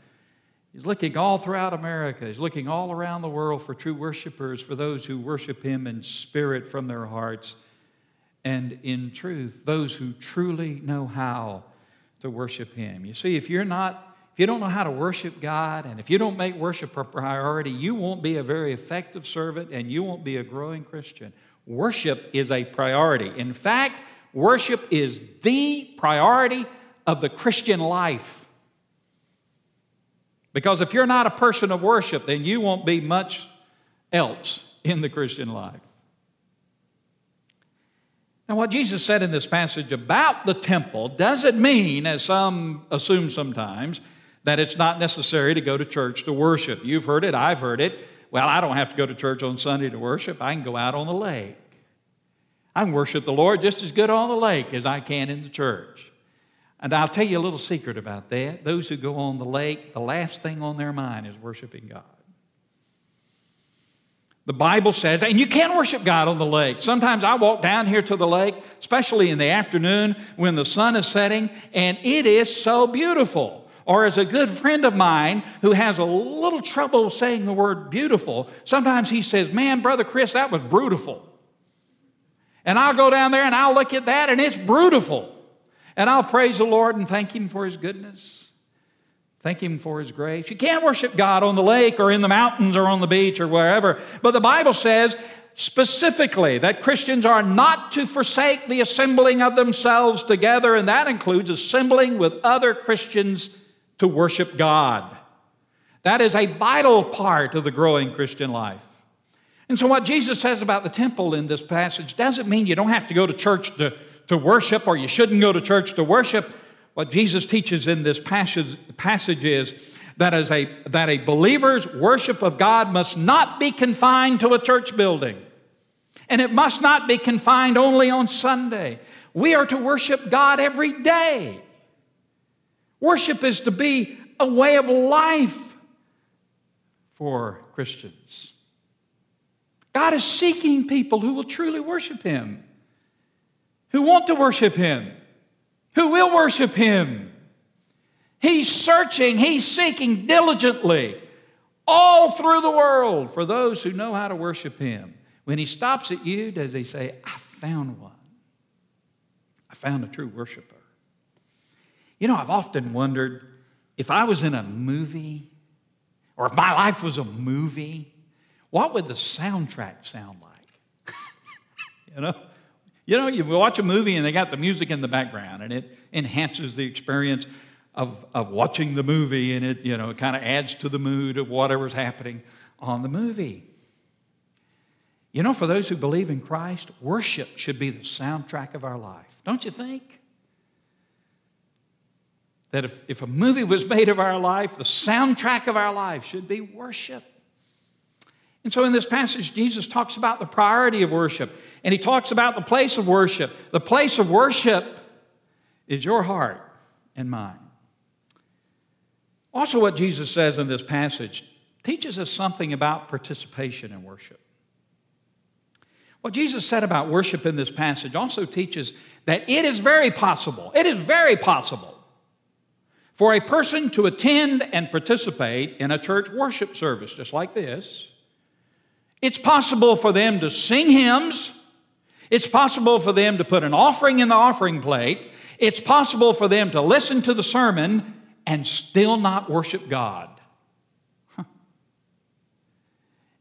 He's 0.73 0.87
looking 0.87 1.17
all 1.17 1.37
throughout 1.37 1.75
America. 1.75 2.25
He's 2.27 2.39
looking 2.39 2.69
all 2.69 2.91
around 2.91 3.21
the 3.21 3.29
world 3.29 3.63
for 3.63 3.75
true 3.75 3.95
worshipers, 3.95 4.63
for 4.63 4.75
those 4.75 5.05
who 5.05 5.19
worship 5.19 5.63
Him 5.63 5.87
in 5.87 6.03
spirit 6.03 6.67
from 6.67 6.89
their 6.89 7.05
hearts 7.05 7.55
and 8.45 8.79
in 8.83 9.11
truth, 9.11 9.63
those 9.67 9.95
who 9.95 10.15
truly 10.15 10.81
know 10.83 11.07
how 11.07 11.65
to 12.21 12.31
worship 12.31 12.75
Him. 12.75 13.05
You 13.05 13.13
see, 13.13 13.37
if 13.37 13.51
you're 13.51 13.65
not, 13.65 14.17
if 14.33 14.41
you 14.41 14.47
don't 14.47 14.61
know 14.61 14.67
how 14.67 14.85
to 14.85 14.91
worship 14.91 15.41
God, 15.41 15.85
and 15.85 16.01
if 16.01 16.09
you 16.09 16.17
don't 16.17 16.39
make 16.39 16.55
worship 16.55 16.97
a 16.97 17.05
priority, 17.05 17.71
you 17.71 17.95
won't 17.95 18.23
be 18.23 18.39
a 18.39 18.43
very 18.43 18.73
effective 18.73 19.27
servant 19.27 19.71
and 19.71 19.91
you 19.91 20.03
won't 20.03 20.25
be 20.25 20.39
a 20.39 20.43
growing 20.43 20.83
Christian. 20.83 21.33
Worship 21.69 22.31
is 22.33 22.51
a 22.51 22.65
priority. 22.65 23.31
In 23.37 23.53
fact, 23.53 24.03
worship 24.33 24.91
is 24.91 25.21
the 25.43 25.89
priority 25.99 26.65
of 27.07 27.21
the 27.21 27.29
Christian 27.29 27.79
life. 27.79 28.47
Because 30.55 30.81
if 30.81 30.95
you're 30.95 31.07
not 31.07 31.27
a 31.27 31.31
person 31.31 31.71
of 31.71 31.83
worship, 31.83 32.25
then 32.25 32.43
you 32.43 32.63
won't 32.63 32.87
be 32.87 33.03
much 33.03 33.47
else 34.11 34.75
in 34.83 35.03
the 35.03 35.11
Christian 35.11 35.51
life. 35.51 35.85
Now, 38.49 38.57
what 38.57 38.71
Jesus 38.71 39.05
said 39.05 39.23
in 39.23 39.31
this 39.31 39.45
passage 39.45 39.93
about 39.93 40.47
the 40.47 40.55
temple 40.55 41.09
doesn't 41.09 41.61
mean, 41.61 42.07
as 42.07 42.25
some 42.25 42.87
assume 42.91 43.29
sometimes, 43.29 44.01
that 44.45 44.59
it's 44.59 44.79
not 44.79 44.99
necessary 44.99 45.53
to 45.53 45.61
go 45.61 45.77
to 45.77 45.85
church 45.85 46.25
to 46.25 46.33
worship. 46.33 46.83
You've 46.83 47.05
heard 47.05 47.25
it, 47.25 47.35
I've 47.35 47.61
heard 47.61 47.83
it. 47.83 47.99
Well, 48.31 48.47
I 48.47 48.61
don't 48.61 48.77
have 48.77 48.91
to 48.91 48.97
go 48.97 49.07
to 49.07 49.15
church 49.15 49.43
on 49.43 49.57
Sunday 49.57 49.89
to 49.91 49.99
worship. 49.99 50.43
I 50.43 50.55
can 50.55 50.63
go 50.63 50.77
out 50.77 50.95
on 50.95 51.07
the 51.07 51.15
lake. 51.15 51.57
I 52.77 52.85
can 52.85 52.93
worship 52.93 53.25
the 53.25 53.33
Lord 53.33 53.61
just 53.61 53.83
as 53.83 53.91
good 53.91 54.11
on 54.11 54.29
the 54.29 54.37
lake 54.37 54.73
as 54.75 54.87
I 54.87 55.01
can 55.01 55.31
in 55.31 55.43
the 55.43 55.49
church. 55.49 56.13
And 56.81 56.93
I'll 56.93 57.09
tell 57.09 57.27
you 57.27 57.39
a 57.39 57.41
little 57.41 57.59
secret 57.59 57.99
about 57.99 58.31
that. 58.31 58.65
Those 58.65 58.89
who 58.89 58.97
go 58.97 59.17
on 59.17 59.39
the 59.39 59.45
lake, 59.45 59.95
the 59.95 60.01
last 60.01 60.43
thing 60.43 60.63
on 60.63 60.77
their 60.77 60.93
mind 60.93 61.27
is 61.27 61.37
worshiping 61.37 61.89
God. 61.89 62.05
The 64.47 64.53
Bible 64.55 64.93
says, 64.93 65.23
and 65.23 65.39
you 65.39 65.47
can 65.47 65.77
worship 65.77 66.05
God 66.05 66.27
on 66.29 66.39
the 66.39 66.47
lake. 66.47 66.81
Sometimes 66.81 67.23
I 67.23 67.35
walk 67.35 67.61
down 67.61 67.87
here 67.87 68.01
to 68.01 68.17
the 68.17 68.27
lake, 68.27 68.55
especially 68.81 69.29
in 69.29 69.37
the 69.37 69.51
afternoon 69.51 70.17
when 70.37 70.55
the 70.55 70.65
sun 70.65 70.97
is 70.97 71.07
setting, 71.07 71.51
and 71.75 71.99
it 72.03 72.25
is 72.25 72.55
so 72.55 72.87
beautiful. 72.87 73.68
Or 73.89 74.05
as 74.05 74.19
a 74.19 74.25
good 74.27 74.51
friend 74.51 74.85
of 74.85 74.95
mine 74.95 75.43
who 75.63 75.73
has 75.73 75.97
a 75.97 76.05
little 76.05 76.61
trouble 76.61 77.09
saying 77.09 77.47
the 77.47 77.55
word 77.55 77.89
beautiful, 77.89 78.51
sometimes 78.67 79.09
he 79.09 79.23
says, 79.23 79.51
Man, 79.51 79.81
Brother 79.81 80.05
Chris, 80.05 80.35
that 80.35 80.51
was 80.51 80.61
brutal. 80.61 81.27
And 82.67 82.79
I'll 82.79 82.93
go 82.93 83.09
down 83.09 83.31
there 83.31 83.45
and 83.45 83.55
I'll 83.55 83.73
look 83.73 83.95
at 83.95 84.05
that 84.05 84.29
and 84.29 84.43
it's 84.43 84.59
brutal. 84.59 85.35
And 85.97 86.11
I'll 86.11 86.23
praise 86.23 86.59
the 86.59 86.65
Lord 86.65 86.97
and 86.97 87.09
thank 87.09 87.35
Him 87.35 87.49
for 87.49 87.65
His 87.65 87.79
goodness. 87.79 88.51
Thank 89.41 89.63
Him 89.63 89.79
for 89.79 90.01
His 90.01 90.13
grace. 90.13 90.51
You 90.51 90.57
can't 90.57 90.85
worship 90.85 91.17
God 91.17 91.43
on 91.43 91.57
the 91.57 91.63
lake 91.63 91.99
or 91.99 92.13
in 92.13 92.21
the 92.21 92.29
mountains 92.29 92.77
or 92.77 92.85
on 92.85 93.01
the 93.01 93.07
beach 93.07 93.41
or 93.41 93.49
wherever. 93.49 93.99
But 94.21 94.33
the 94.33 94.41
Bible 94.41 94.75
says 94.75 95.17
specifically 95.55 96.59
that 96.59 96.83
Christians 96.83 97.25
are 97.25 97.43
not 97.43 97.93
to 97.93 98.05
forsake 98.05 98.67
the 98.69 98.83
assembling 98.83 99.41
of 99.41 99.57
themselves 99.57 100.25
together, 100.25 100.75
and 100.75 100.89
that 100.89 101.09
includes 101.09 101.49
assembling 101.49 102.19
with 102.19 102.35
other 102.45 102.75
Christians 102.75 103.57
to 103.99 104.09
worship 104.09 104.57
God. 104.57 105.17
That 106.03 106.21
is 106.21 106.35
a 106.35 106.47
vital 106.47 107.05
part 107.05 107.55
of 107.55 107.65
the 107.65 107.71
growing 107.71 108.13
Christian 108.15 108.51
life. 108.51 108.85
And 109.69 109.79
so, 109.79 109.87
what 109.87 110.05
Jesus 110.05 110.41
says 110.41 110.63
about 110.63 110.83
the 110.83 110.89
temple 110.89 111.35
in 111.35 111.47
this 111.47 111.61
passage 111.61 112.17
doesn't 112.17 112.49
mean 112.49 112.67
you 112.67 112.75
don't 112.75 112.89
have 112.89 113.07
to 113.09 113.15
go 113.15 113.27
to 113.27 113.33
church 113.33 113.77
to, 113.77 113.97
to 114.29 114.39
worship 114.39 114.89
or 114.89 114.97
you 114.97 115.09
shouldn't 115.09 115.41
go 115.41 115.53
to 115.53 115.61
church 115.61 115.95
to 115.95 116.05
worship. 116.05 116.51
What 116.95 117.11
Jesus 117.11 117.45
teaches 117.47 117.87
in 117.87 118.03
this 118.03 118.19
passage, 118.19 118.77
passage 118.97 119.45
is 119.45 119.97
that, 120.17 120.35
as 120.35 120.51
a, 120.51 120.65
that 120.87 121.09
a 121.09 121.19
believer's 121.19 121.95
worship 121.95 122.43
of 122.43 122.59
God 122.59 122.93
must 122.93 123.17
not 123.17 123.61
be 123.61 123.71
confined 123.71 124.41
to 124.41 124.55
a 124.55 124.59
church 124.59 124.97
building. 124.97 125.41
And 126.29 126.41
it 126.41 126.53
must 126.53 126.83
not 126.83 127.07
be 127.07 127.17
confined 127.19 127.79
only 127.79 128.11
on 128.11 128.27
Sunday. 128.27 128.99
We 129.33 129.55
are 129.55 129.67
to 129.67 129.77
worship 129.77 130.31
God 130.31 130.61
every 130.61 131.03
day. 131.03 131.63
Worship 133.01 133.45
is 133.45 133.61
to 133.61 133.71
be 133.71 134.19
a 134.41 134.47
way 134.47 134.77
of 134.77 134.87
life 134.87 135.75
for 137.13 137.63
Christians. 137.73 138.53
God 139.93 140.15
is 140.15 140.25
seeking 140.25 140.87
people 140.87 141.21
who 141.21 141.35
will 141.35 141.45
truly 141.45 141.81
worship 141.81 142.23
Him, 142.23 142.63
who 143.91 144.03
want 144.03 144.27
to 144.29 144.35
worship 144.35 144.75
Him 144.75 145.13
who 145.99 146.09
will 146.09 146.33
worship 146.33 146.75
him. 146.75 147.33
He's 148.39 148.71
searching, 148.71 149.37
he's 149.37 149.67
seeking 149.67 150.27
diligently 150.27 151.21
all 151.89 152.31
through 152.31 152.61
the 152.61 152.71
world 152.71 153.35
for 153.35 153.45
those 153.45 153.83
who 153.83 153.93
know 153.93 154.15
how 154.15 154.29
to 154.29 154.37
worship 154.37 154.79
him. 154.79 155.15
When 155.45 155.59
he 155.59 155.67
stops 155.67 156.13
at 156.13 156.25
you, 156.25 156.53
does 156.53 156.73
he 156.73 156.85
say, 156.85 157.17
I 157.25 157.31
found 157.31 158.01
one? 158.01 158.13
I 159.69 159.75
found 159.75 160.05
a 160.05 160.07
true 160.07 160.29
worshiper. 160.29 160.77
You 162.19 162.29
know, 162.29 162.37
I've 162.37 162.51
often 162.51 162.93
wondered 162.93 163.43
if 163.97 164.11
I 164.11 164.25
was 164.25 164.43
in 164.43 164.55
a 164.55 164.63
movie 164.63 165.51
or 166.37 166.47
if 166.47 166.55
my 166.55 166.73
life 166.73 167.03
was 167.03 167.19
a 167.19 167.25
movie, 167.25 168.13
what 168.71 168.95
would 168.95 169.07
the 169.07 169.15
soundtrack 169.15 170.05
sound 170.05 170.41
like? 170.41 171.15
you 172.15 172.21
know? 172.21 172.35
You 173.07 173.17
know, 173.17 173.27
you 173.27 173.45
watch 173.45 173.79
a 173.79 173.83
movie 173.83 174.17
and 174.17 174.27
they 174.27 174.33
got 174.33 174.51
the 174.51 174.59
music 174.59 174.91
in 174.91 175.01
the 175.01 175.09
background 175.09 175.63
and 175.63 175.73
it 175.73 175.97
enhances 176.13 176.77
the 176.77 176.85
experience 176.85 177.47
of, 177.95 178.27
of 178.35 178.51
watching 178.51 178.95
the 178.95 179.03
movie 179.03 179.57
and 179.57 179.65
it, 179.65 179.81
you 179.81 179.97
know, 179.97 180.11
it 180.11 180.19
kind 180.19 180.37
of 180.37 180.43
adds 180.43 180.75
to 180.77 180.89
the 180.89 180.99
mood 180.99 181.39
of 181.39 181.49
whatever's 181.49 181.95
happening 181.95 182.43
on 182.79 183.03
the 183.03 183.09
movie. 183.09 183.65
You 185.33 185.43
know, 185.43 185.55
for 185.55 185.67
those 185.67 185.89
who 185.89 185.97
believe 185.97 186.31
in 186.31 186.41
Christ, 186.41 186.91
worship 187.01 187.57
should 187.57 187.79
be 187.79 187.91
the 187.91 188.01
soundtrack 188.01 188.75
of 188.75 188.85
our 188.85 188.99
life, 188.99 189.41
don't 189.45 189.65
you 189.65 189.71
think? 189.71 190.21
That 192.71 192.85
if, 192.85 192.99
if 193.09 193.23
a 193.23 193.27
movie 193.27 193.65
was 193.65 193.89
made 193.89 194.09
of 194.09 194.19
our 194.19 194.39
life, 194.39 194.77
the 194.77 194.85
soundtrack 194.85 195.69
of 195.69 195.77
our 195.77 195.93
life 195.93 196.25
should 196.25 196.47
be 196.47 196.61
worship. 196.61 197.25
And 198.65 198.73
so 198.73 198.85
in 198.85 198.93
this 198.93 199.07
passage, 199.07 199.55
Jesus 199.55 199.87
talks 199.87 200.17
about 200.17 200.41
the 200.41 200.47
priority 200.47 201.03
of 201.03 201.11
worship, 201.11 201.51
and 201.85 201.93
he 201.93 201.99
talks 201.99 202.31
about 202.31 202.55
the 202.55 202.61
place 202.61 202.99
of 202.99 203.09
worship. 203.09 203.51
The 203.71 203.81
place 203.81 204.19
of 204.19 204.31
worship 204.31 204.85
is 205.87 206.05
your 206.05 206.23
heart 206.23 206.61
and 207.17 207.31
mine. 207.31 207.59
Also, 209.55 209.81
what 209.81 209.97
Jesus 209.97 210.31
says 210.31 210.59
in 210.59 210.69
this 210.69 210.83
passage 210.83 211.51
teaches 211.83 212.19
us 212.19 212.31
something 212.31 212.73
about 212.73 213.09
participation 213.09 213.93
in 213.93 214.03
worship. 214.03 214.41
What 216.21 216.35
Jesus 216.35 216.67
said 216.67 216.85
about 216.85 217.09
worship 217.09 217.47
in 217.47 217.57
this 217.57 217.71
passage 217.71 218.15
also 218.15 218.45
teaches 218.45 218.93
that 219.25 219.49
it 219.49 219.65
is 219.65 219.81
very 219.81 220.11
possible, 220.11 220.73
it 220.75 220.85
is 220.85 220.99
very 220.99 221.37
possible 221.37 221.98
for 223.19 223.35
a 223.35 223.41
person 223.41 223.91
to 223.91 224.07
attend 224.07 224.63
and 224.73 224.93
participate 224.93 225.77
in 225.79 225.91
a 225.91 225.99
church 225.99 226.31
worship 226.31 226.77
service 226.77 227.13
just 227.13 227.33
like 227.33 227.53
this. 227.53 228.13
It's 229.21 229.39
possible 229.39 229.97
for 229.97 230.13
them 230.13 230.39
to 230.39 230.49
sing 230.49 230.89
hymns. 230.89 231.67
It's 232.31 232.47
possible 232.47 233.01
for 233.01 233.13
them 233.13 233.39
to 233.39 233.45
put 233.45 233.65
an 233.65 233.75
offering 233.75 234.21
in 234.21 234.29
the 234.29 234.37
offering 234.37 234.81
plate. 234.81 235.19
It's 235.59 235.81
possible 235.81 236.33
for 236.33 236.47
them 236.47 236.71
to 236.71 236.81
listen 236.81 237.21
to 237.23 237.35
the 237.35 237.43
sermon 237.43 238.15
and 238.47 238.65
still 238.65 239.17
not 239.17 239.51
worship 239.51 239.89
God. 239.89 240.31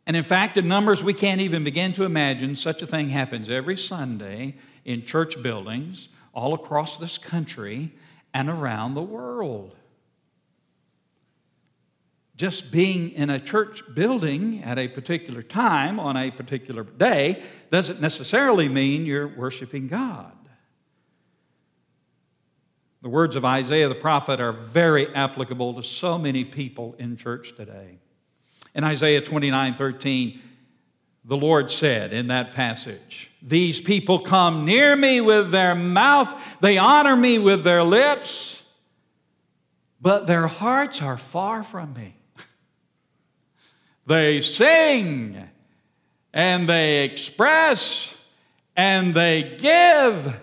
And 0.07 0.15
in 0.15 0.23
fact, 0.23 0.57
in 0.57 0.67
numbers 0.67 1.03
we 1.03 1.13
can't 1.13 1.41
even 1.41 1.63
begin 1.63 1.93
to 1.93 2.03
imagine, 2.03 2.55
such 2.55 2.81
a 2.81 2.87
thing 2.87 3.09
happens 3.09 3.47
every 3.47 3.77
Sunday 3.77 4.55
in 4.85 5.03
church 5.03 5.43
buildings 5.43 6.09
all 6.33 6.55
across 6.55 6.97
this 6.97 7.19
country 7.19 7.91
and 8.37 8.49
around 8.51 8.93
the 8.93 9.01
world. 9.01 9.75
Just 12.35 12.71
being 12.71 13.09
in 13.13 13.31
a 13.31 13.39
church 13.39 13.81
building 13.95 14.61
at 14.61 14.77
a 14.77 14.87
particular 14.87 15.41
time 15.41 15.99
on 15.99 16.15
a 16.15 16.29
particular 16.29 16.83
day 16.83 17.41
doesn't 17.71 17.99
necessarily 17.99 18.69
mean 18.69 19.07
you're 19.07 19.27
worshiping 19.27 19.87
God. 19.87 20.33
The 23.01 23.09
words 23.09 23.35
of 23.35 23.43
Isaiah 23.43 23.89
the 23.89 23.95
prophet 23.95 24.39
are 24.39 24.51
very 24.51 25.07
applicable 25.15 25.73
to 25.73 25.83
so 25.83 26.19
many 26.19 26.43
people 26.45 26.95
in 26.99 27.17
church 27.17 27.55
today. 27.55 27.97
In 28.75 28.83
Isaiah 28.83 29.21
29 29.21 29.73
13, 29.73 30.41
the 31.27 31.37
Lord 31.37 31.69
said 31.69 32.13
in 32.13 32.27
that 32.27 32.53
passage, 32.53 33.29
These 33.41 33.81
people 33.81 34.19
come 34.19 34.63
near 34.63 34.95
me 34.95 35.19
with 35.19 35.51
their 35.51 35.75
mouth, 35.75 36.57
they 36.61 36.77
honor 36.77 37.17
me 37.17 37.37
with 37.37 37.65
their 37.65 37.83
lips, 37.83 38.73
but 40.01 40.25
their 40.25 40.47
hearts 40.47 41.01
are 41.01 41.17
far 41.17 41.63
from 41.63 41.93
me. 41.93 42.15
they 44.07 44.39
sing 44.39 45.49
and 46.33 46.69
they 46.69 47.03
express 47.03 48.13
and 48.77 49.13
they 49.13 49.57
give, 49.59 50.41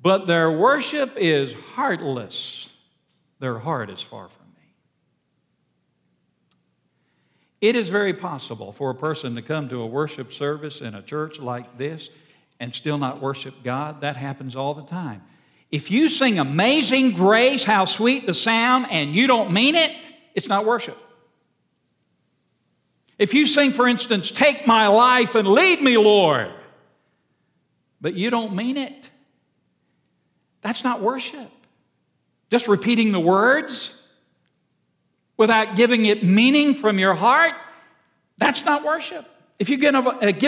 but 0.00 0.26
their 0.26 0.50
worship 0.50 1.12
is 1.16 1.52
heartless. 1.74 2.74
Their 3.40 3.58
heart 3.58 3.90
is 3.90 4.00
far 4.00 4.28
from 4.28 4.43
It 7.64 7.76
is 7.76 7.88
very 7.88 8.12
possible 8.12 8.72
for 8.72 8.90
a 8.90 8.94
person 8.94 9.36
to 9.36 9.40
come 9.40 9.70
to 9.70 9.80
a 9.80 9.86
worship 9.86 10.34
service 10.34 10.82
in 10.82 10.94
a 10.94 11.00
church 11.00 11.40
like 11.40 11.78
this 11.78 12.10
and 12.60 12.74
still 12.74 12.98
not 12.98 13.22
worship 13.22 13.54
God. 13.64 14.02
That 14.02 14.18
happens 14.18 14.54
all 14.54 14.74
the 14.74 14.82
time. 14.82 15.22
If 15.72 15.90
you 15.90 16.10
sing 16.10 16.38
Amazing 16.38 17.12
Grace, 17.12 17.64
how 17.64 17.86
sweet 17.86 18.26
the 18.26 18.34
sound, 18.34 18.88
and 18.90 19.14
you 19.14 19.26
don't 19.26 19.50
mean 19.50 19.76
it, 19.76 19.96
it's 20.34 20.46
not 20.46 20.66
worship. 20.66 20.98
If 23.18 23.32
you 23.32 23.46
sing, 23.46 23.72
for 23.72 23.88
instance, 23.88 24.30
Take 24.30 24.66
my 24.66 24.88
life 24.88 25.34
and 25.34 25.48
lead 25.48 25.80
me, 25.80 25.96
Lord, 25.96 26.52
but 27.98 28.12
you 28.12 28.28
don't 28.28 28.54
mean 28.54 28.76
it, 28.76 29.08
that's 30.60 30.84
not 30.84 31.00
worship. 31.00 31.50
Just 32.50 32.68
repeating 32.68 33.10
the 33.10 33.20
words 33.20 34.03
without 35.36 35.76
giving 35.76 36.06
it 36.06 36.22
meaning 36.22 36.74
from 36.74 36.98
your 36.98 37.14
heart, 37.14 37.52
that's 38.38 38.64
not 38.64 38.84
worship. 38.84 39.26
If 39.58 39.70
you 39.70 39.78
give, 39.78 39.94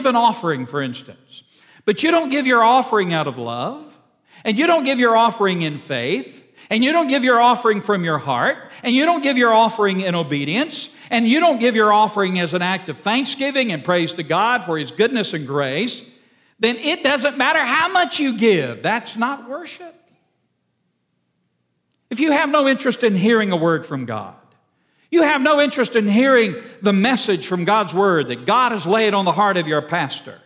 an 0.06 0.16
offering, 0.16 0.66
for 0.66 0.82
instance, 0.82 1.42
but 1.84 2.02
you 2.02 2.10
don't 2.10 2.30
give 2.30 2.46
your 2.46 2.62
offering 2.62 3.12
out 3.12 3.26
of 3.26 3.38
love, 3.38 3.96
and 4.44 4.58
you 4.58 4.66
don't 4.66 4.84
give 4.84 4.98
your 4.98 5.16
offering 5.16 5.62
in 5.62 5.78
faith, 5.78 6.42
and 6.70 6.84
you 6.84 6.92
don't 6.92 7.06
give 7.06 7.22
your 7.22 7.40
offering 7.40 7.80
from 7.80 8.04
your 8.04 8.18
heart, 8.18 8.58
and 8.82 8.94
you 8.94 9.06
don't 9.06 9.22
give 9.22 9.38
your 9.38 9.52
offering 9.52 10.00
in 10.00 10.14
obedience, 10.14 10.94
and 11.10 11.26
you 11.26 11.38
don't 11.38 11.60
give 11.60 11.76
your 11.76 11.92
offering 11.92 12.40
as 12.40 12.54
an 12.54 12.62
act 12.62 12.88
of 12.88 12.98
thanksgiving 12.98 13.70
and 13.72 13.84
praise 13.84 14.14
to 14.14 14.24
God 14.24 14.64
for 14.64 14.76
His 14.76 14.90
goodness 14.90 15.32
and 15.32 15.46
grace, 15.46 16.12
then 16.58 16.76
it 16.76 17.02
doesn't 17.02 17.38
matter 17.38 17.60
how 17.60 17.88
much 17.88 18.18
you 18.18 18.36
give. 18.36 18.82
That's 18.82 19.16
not 19.16 19.48
worship. 19.48 19.94
If 22.10 22.18
you 22.20 22.32
have 22.32 22.48
no 22.48 22.66
interest 22.66 23.04
in 23.04 23.14
hearing 23.14 23.52
a 23.52 23.56
word 23.56 23.84
from 23.84 24.04
God, 24.04 24.34
you 25.10 25.22
have 25.22 25.40
no 25.40 25.60
interest 25.60 25.96
in 25.96 26.06
hearing 26.06 26.54
the 26.82 26.92
message 26.92 27.46
from 27.46 27.64
God's 27.64 27.94
Word 27.94 28.28
that 28.28 28.44
God 28.44 28.72
has 28.72 28.84
laid 28.84 29.14
on 29.14 29.24
the 29.24 29.32
heart 29.32 29.56
of 29.56 29.68
your 29.68 29.82
pastor. 29.82 30.38